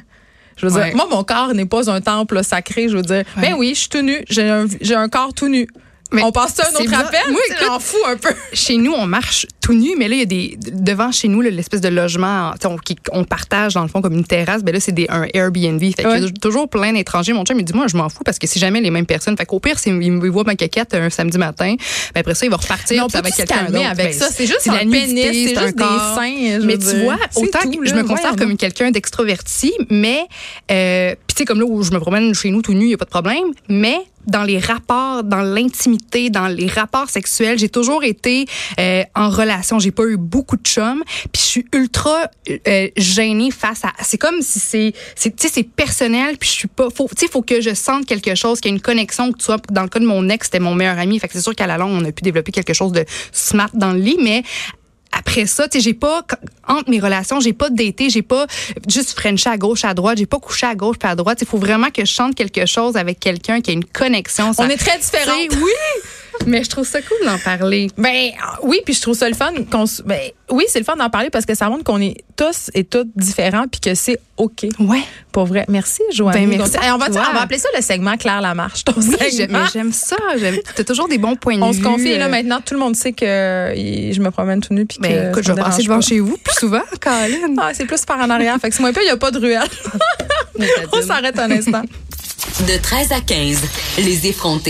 Je 0.58 0.68
veux 0.68 0.72
dire, 0.72 0.96
moi, 0.96 1.08
mon 1.10 1.24
corps 1.24 1.54
n'est 1.54 1.66
pas 1.66 1.90
un 1.90 2.02
temple 2.02 2.44
sacré. 2.44 2.88
Je 2.88 2.98
veux 2.98 3.02
dire, 3.02 3.24
ben 3.38 3.56
oui, 3.58 3.70
je 3.74 3.80
suis 3.80 3.90
tout 3.90 4.02
nu. 4.02 4.24
J'ai 4.30 4.48
un, 4.48 4.66
j'ai 4.82 4.96
un 4.96 5.10
corps 5.10 5.34
tout 5.34 5.48
nu. 5.48 5.68
Mais 6.12 6.24
on 6.24 6.32
passe 6.32 6.56
ça 6.56 6.64
à 6.64 6.70
un 6.70 6.84
autre 6.84 6.94
appel? 6.94 7.22
Moi, 7.30 7.40
écoute, 7.50 7.82
fous 7.82 8.06
un 8.06 8.18
peu. 8.18 8.34
Chez 8.54 8.78
nous, 8.78 8.92
on 8.92 9.08
marche 9.08 9.48
tout 9.62 9.74
nu, 9.74 9.96
mais 9.98 10.08
là, 10.08 10.16
il 10.16 10.20
y 10.20 10.24
a 10.24 10.26
des. 10.26 10.58
Devant 10.72 11.12
chez 11.12 11.28
nous, 11.28 11.42
l'espèce 11.42 11.82
de 11.82 11.88
logement 11.88 12.54
on, 12.66 12.78
on, 13.12 13.24
partage, 13.24 13.76
dans 13.76 13.84
le 13.84 13.88
fond, 13.88 14.02
comme 14.02 14.14
une 14.14 14.26
terrasse. 14.26 14.64
Ben 14.64 14.74
là, 14.74 14.80
c'est 14.80 14.94
un 15.10 15.28
Airbnb. 15.34 15.80
Fait 15.80 16.06
ouais. 16.06 16.22
y 16.22 16.26
a 16.26 16.30
toujours 16.42 16.68
plein 16.68 16.94
d'étrangers. 16.94 17.34
Mon 17.34 17.46
chum, 17.46 17.60
il 17.60 17.66
dit, 17.66 17.74
moi, 17.74 17.86
je 17.88 17.96
m'en 17.96 18.10
fous 18.10 18.24
parce 18.24 18.40
que 18.40 18.48
c'est 18.48 18.60
jamais 18.60 18.82
les 18.82 18.90
mêmes 18.90 19.06
personnes. 19.06 19.38
Fait 19.38 19.46
qu'au 19.46 19.60
pire, 19.60 19.78
s'il 19.78 19.94
me 19.94 20.30
voit 20.30 20.44
ma 20.44 20.56
caquette 20.56 20.94
un 20.96 21.10
samedi 21.10 21.38
matin, 21.38 21.76
ben 22.14 22.22
après 22.22 22.36
ça, 22.36 22.46
il 22.46 22.50
va 22.50 22.58
repartir. 22.58 23.06
Mais 23.14 23.20
avec 23.20 23.36
quelqu'un 23.36 23.66
d'autre. 23.66 23.90
avec 23.90 24.08
ben, 24.08 24.14
ça. 24.14 24.30
C'est 24.32 24.48
juste 24.48 24.66
la 24.66 24.80
pénis, 24.80 25.10
c'est 25.16 25.34
juste 25.34 25.78
des 25.78 25.84
seins. 26.16 26.60
Mais 26.66 26.78
tu 26.78 27.04
vois, 27.04 27.18
autant 27.36 27.60
que 27.60 27.88
je 27.88 27.94
me 27.94 28.04
considère 28.04 28.36
comme 28.36 28.58
quelqu'un 28.58 28.92
d'extroverti, 28.92 29.74
mais, 29.90 30.26
euh, 30.72 31.16
puis 31.28 31.36
tu 31.36 31.40
sais, 31.40 31.46
comme 31.46 31.60
là 31.60 31.66
où 31.66 31.84
je 31.84 31.92
me 31.92 32.00
promène 32.00 32.34
chez 32.34 32.50
nous 32.50 32.62
tout 32.62 32.74
nu, 32.74 32.86
il 32.86 32.88
n'y 32.88 32.94
a 32.94 32.98
pas 32.98 33.06
de 33.06 33.10
problème. 33.10 33.52
Mais 33.70 33.98
dans 34.28 34.44
les 34.44 34.60
rapports, 34.60 35.24
dans 35.24 35.42
l'intimité, 35.42 36.30
dans 36.30 36.48
les 36.48 36.68
rapports 36.68 37.10
sexuels, 37.10 37.58
j'ai 37.58 37.70
toujours 37.70 38.04
été 38.04 38.46
euh, 38.80 39.04
en 39.16 39.30
relation. 39.30 39.51
J'ai 39.80 39.92
pas 39.92 40.06
eu 40.06 40.18
beaucoup 40.18 40.58
de 40.58 40.64
chums, 40.64 41.04
puis 41.32 41.42
je 41.42 41.48
suis 41.48 41.66
ultra 41.74 42.30
euh, 42.68 42.88
gênée 42.98 43.52
face 43.52 43.84
à. 43.86 43.92
C'est 44.02 44.18
comme 44.18 44.42
si 44.42 44.60
c'est, 44.60 44.94
c'est, 45.16 45.36
tu 45.36 45.48
sais, 45.48 45.54
c'est 45.54 45.64
personnel, 45.64 46.38
puis 46.38 46.50
je 46.50 46.54
suis 46.54 46.68
pas. 46.68 46.90
Faut, 46.90 47.08
tu 47.08 47.26
sais, 47.26 47.32
faut 47.32 47.42
que 47.42 47.62
je 47.62 47.74
sente 47.74 48.06
quelque 48.06 48.36
chose, 48.36 48.60
qu'il 48.60 48.72
y 48.72 48.74
ait 48.74 48.78
une 48.78 48.82
connexion. 48.82 49.32
Que 49.32 49.38
tu 49.38 49.52
dans 49.72 49.84
le 49.84 49.90
cas 49.90 50.00
de 50.00 50.06
mon 50.06 50.30
ex, 50.30 50.48
c'était 50.48 50.60
mon 50.60 50.76
meilleur 50.76 51.00
ami. 51.00 51.20
Fait 51.20 51.28
que 51.28 51.34
c'est 51.34 51.42
sûr 51.42 51.56
qu'à 51.56 51.68
la 51.68 51.78
longue, 51.78 51.92
on 51.92 52.06
a 52.06 52.12
pu 52.12 52.22
développer 52.22 52.52
quelque 52.52 52.74
chose 52.74 52.92
de 52.92 53.06
smart 53.32 53.70
dans 53.74 53.92
le 53.92 54.00
lit, 54.00 54.18
mais 54.20 54.44
après 55.12 55.46
ça, 55.46 55.68
tu 55.68 55.78
sais, 55.78 55.84
j'ai 55.84 55.94
pas 55.94 56.26
entre 56.68 56.90
mes 56.90 57.00
relations, 57.00 57.40
j'ai 57.40 57.54
pas 57.54 57.70
daté, 57.70 58.10
j'ai 58.10 58.22
pas 58.22 58.48
juste 58.88 59.18
frenché 59.20 59.50
à 59.50 59.58
gauche, 59.58 59.84
à 59.84 59.94
droite, 59.94 60.18
j'ai 60.18 60.26
pas 60.26 60.40
couché 60.40 60.66
à 60.66 60.76
gauche 60.76 60.98
puis 60.98 61.10
à 61.10 61.16
droite. 61.16 61.40
Il 61.42 61.48
faut 61.48 61.58
vraiment 61.58 61.90
que 61.90 62.06
je 62.06 62.12
chante 62.12 62.36
quelque 62.36 62.66
chose 62.66 62.96
avec 62.96 63.20
quelqu'un 63.20 63.62
qui 63.62 63.72
a 63.72 63.74
une 63.74 63.86
connexion. 63.86 64.52
On 64.58 64.70
est 64.70 64.78
très 64.78 64.98
différents. 64.98 65.34
Oui. 65.38 65.72
Mais 66.46 66.64
je 66.64 66.70
trouve 66.70 66.88
ça 66.88 67.02
cool 67.02 67.26
d'en 67.26 67.38
parler. 67.38 67.90
Ben 67.98 68.32
oui, 68.64 68.82
puis 68.86 68.94
je 68.94 69.02
trouve 69.02 69.16
ça 69.16 69.28
le 69.30 69.36
fun 69.36 69.52
qu'on 69.70 69.86
ben 70.06 70.20
oui, 70.52 70.66
c'est 70.68 70.80
le 70.80 70.86
fun 70.86 70.96
d'en 70.96 71.10
parler 71.10 71.30
parce 71.30 71.46
que 71.46 71.56
ça 71.56 71.70
montre 71.70 71.84
qu'on 71.84 72.02
est 72.02 72.18
tous 72.36 72.72
et 72.74 72.84
toutes 72.84 73.10
différents 73.16 73.68
puis 73.68 73.80
que 73.80 73.96
c'est 73.96 74.20
OK. 74.38 74.66
Ouais. 74.80 75.02
Pour 75.32 75.46
vrai. 75.46 75.66
Merci 75.70 76.02
Joanne. 76.12 76.34
Ben, 76.34 76.48
merci 76.48 76.78
on, 76.92 76.98
va 76.98 77.08
on 77.10 77.34
va 77.34 77.42
appeler 77.42 77.60
ça 77.60 77.70
le 77.76 77.82
segment 77.82 78.18
Claire 78.18 78.42
Lamarche. 78.42 78.84
Ton 78.84 78.94
oui, 78.98 79.48
j'aime 79.74 79.92
ça, 79.92 80.18
tu 80.38 80.82
as 80.82 80.84
toujours 80.84 81.08
des 81.08 81.18
bons 81.18 81.36
points 81.36 81.56
de 81.56 81.60
vue. 81.60 81.66
On 81.66 81.74
se 81.74 81.82
confie 81.82 82.18
là 82.18 82.28
maintenant 82.28 82.60
tout 82.62 82.74
le 82.74 82.80
monde 82.80 82.96
sait 82.96 83.14
que 83.14 83.26
je 83.26 84.20
me 84.20 84.32
promène 84.32 84.62
tout 84.62 84.74
nu 84.74 84.86
puis 84.86 84.98
ben, 85.00 85.12
que 85.12 85.30
écoute, 85.30 85.44
je 85.46 85.54
vais 85.54 85.62
passer 85.62 85.84
devant 85.84 86.02
chez 86.02 86.20
vous 86.20 86.38
plus 86.38 86.56
souvent, 86.56 86.82
Colin. 87.02 87.56
Ah, 87.58 87.72
c'est 87.74 87.86
plus 87.86 88.04
par 88.06 88.20
en 88.20 88.30
arrière, 88.30 88.58
fait 88.60 88.70
que 88.70 88.76
c'est 88.76 88.82
moins 88.82 88.94
peu, 88.94 89.02
il 89.02 89.08
y 89.08 89.10
a 89.10 89.18
pas 89.18 89.32
de 89.32 89.40
ruelle. 89.40 89.62
on 90.94 91.02
s'arrête 91.02 91.38
un 91.40 91.52
instant. 91.52 91.84
De 92.68 92.78
13 92.82 93.12
à 93.12 93.22
15, 93.22 93.58
les 94.00 94.28
effrontés. 94.28 94.70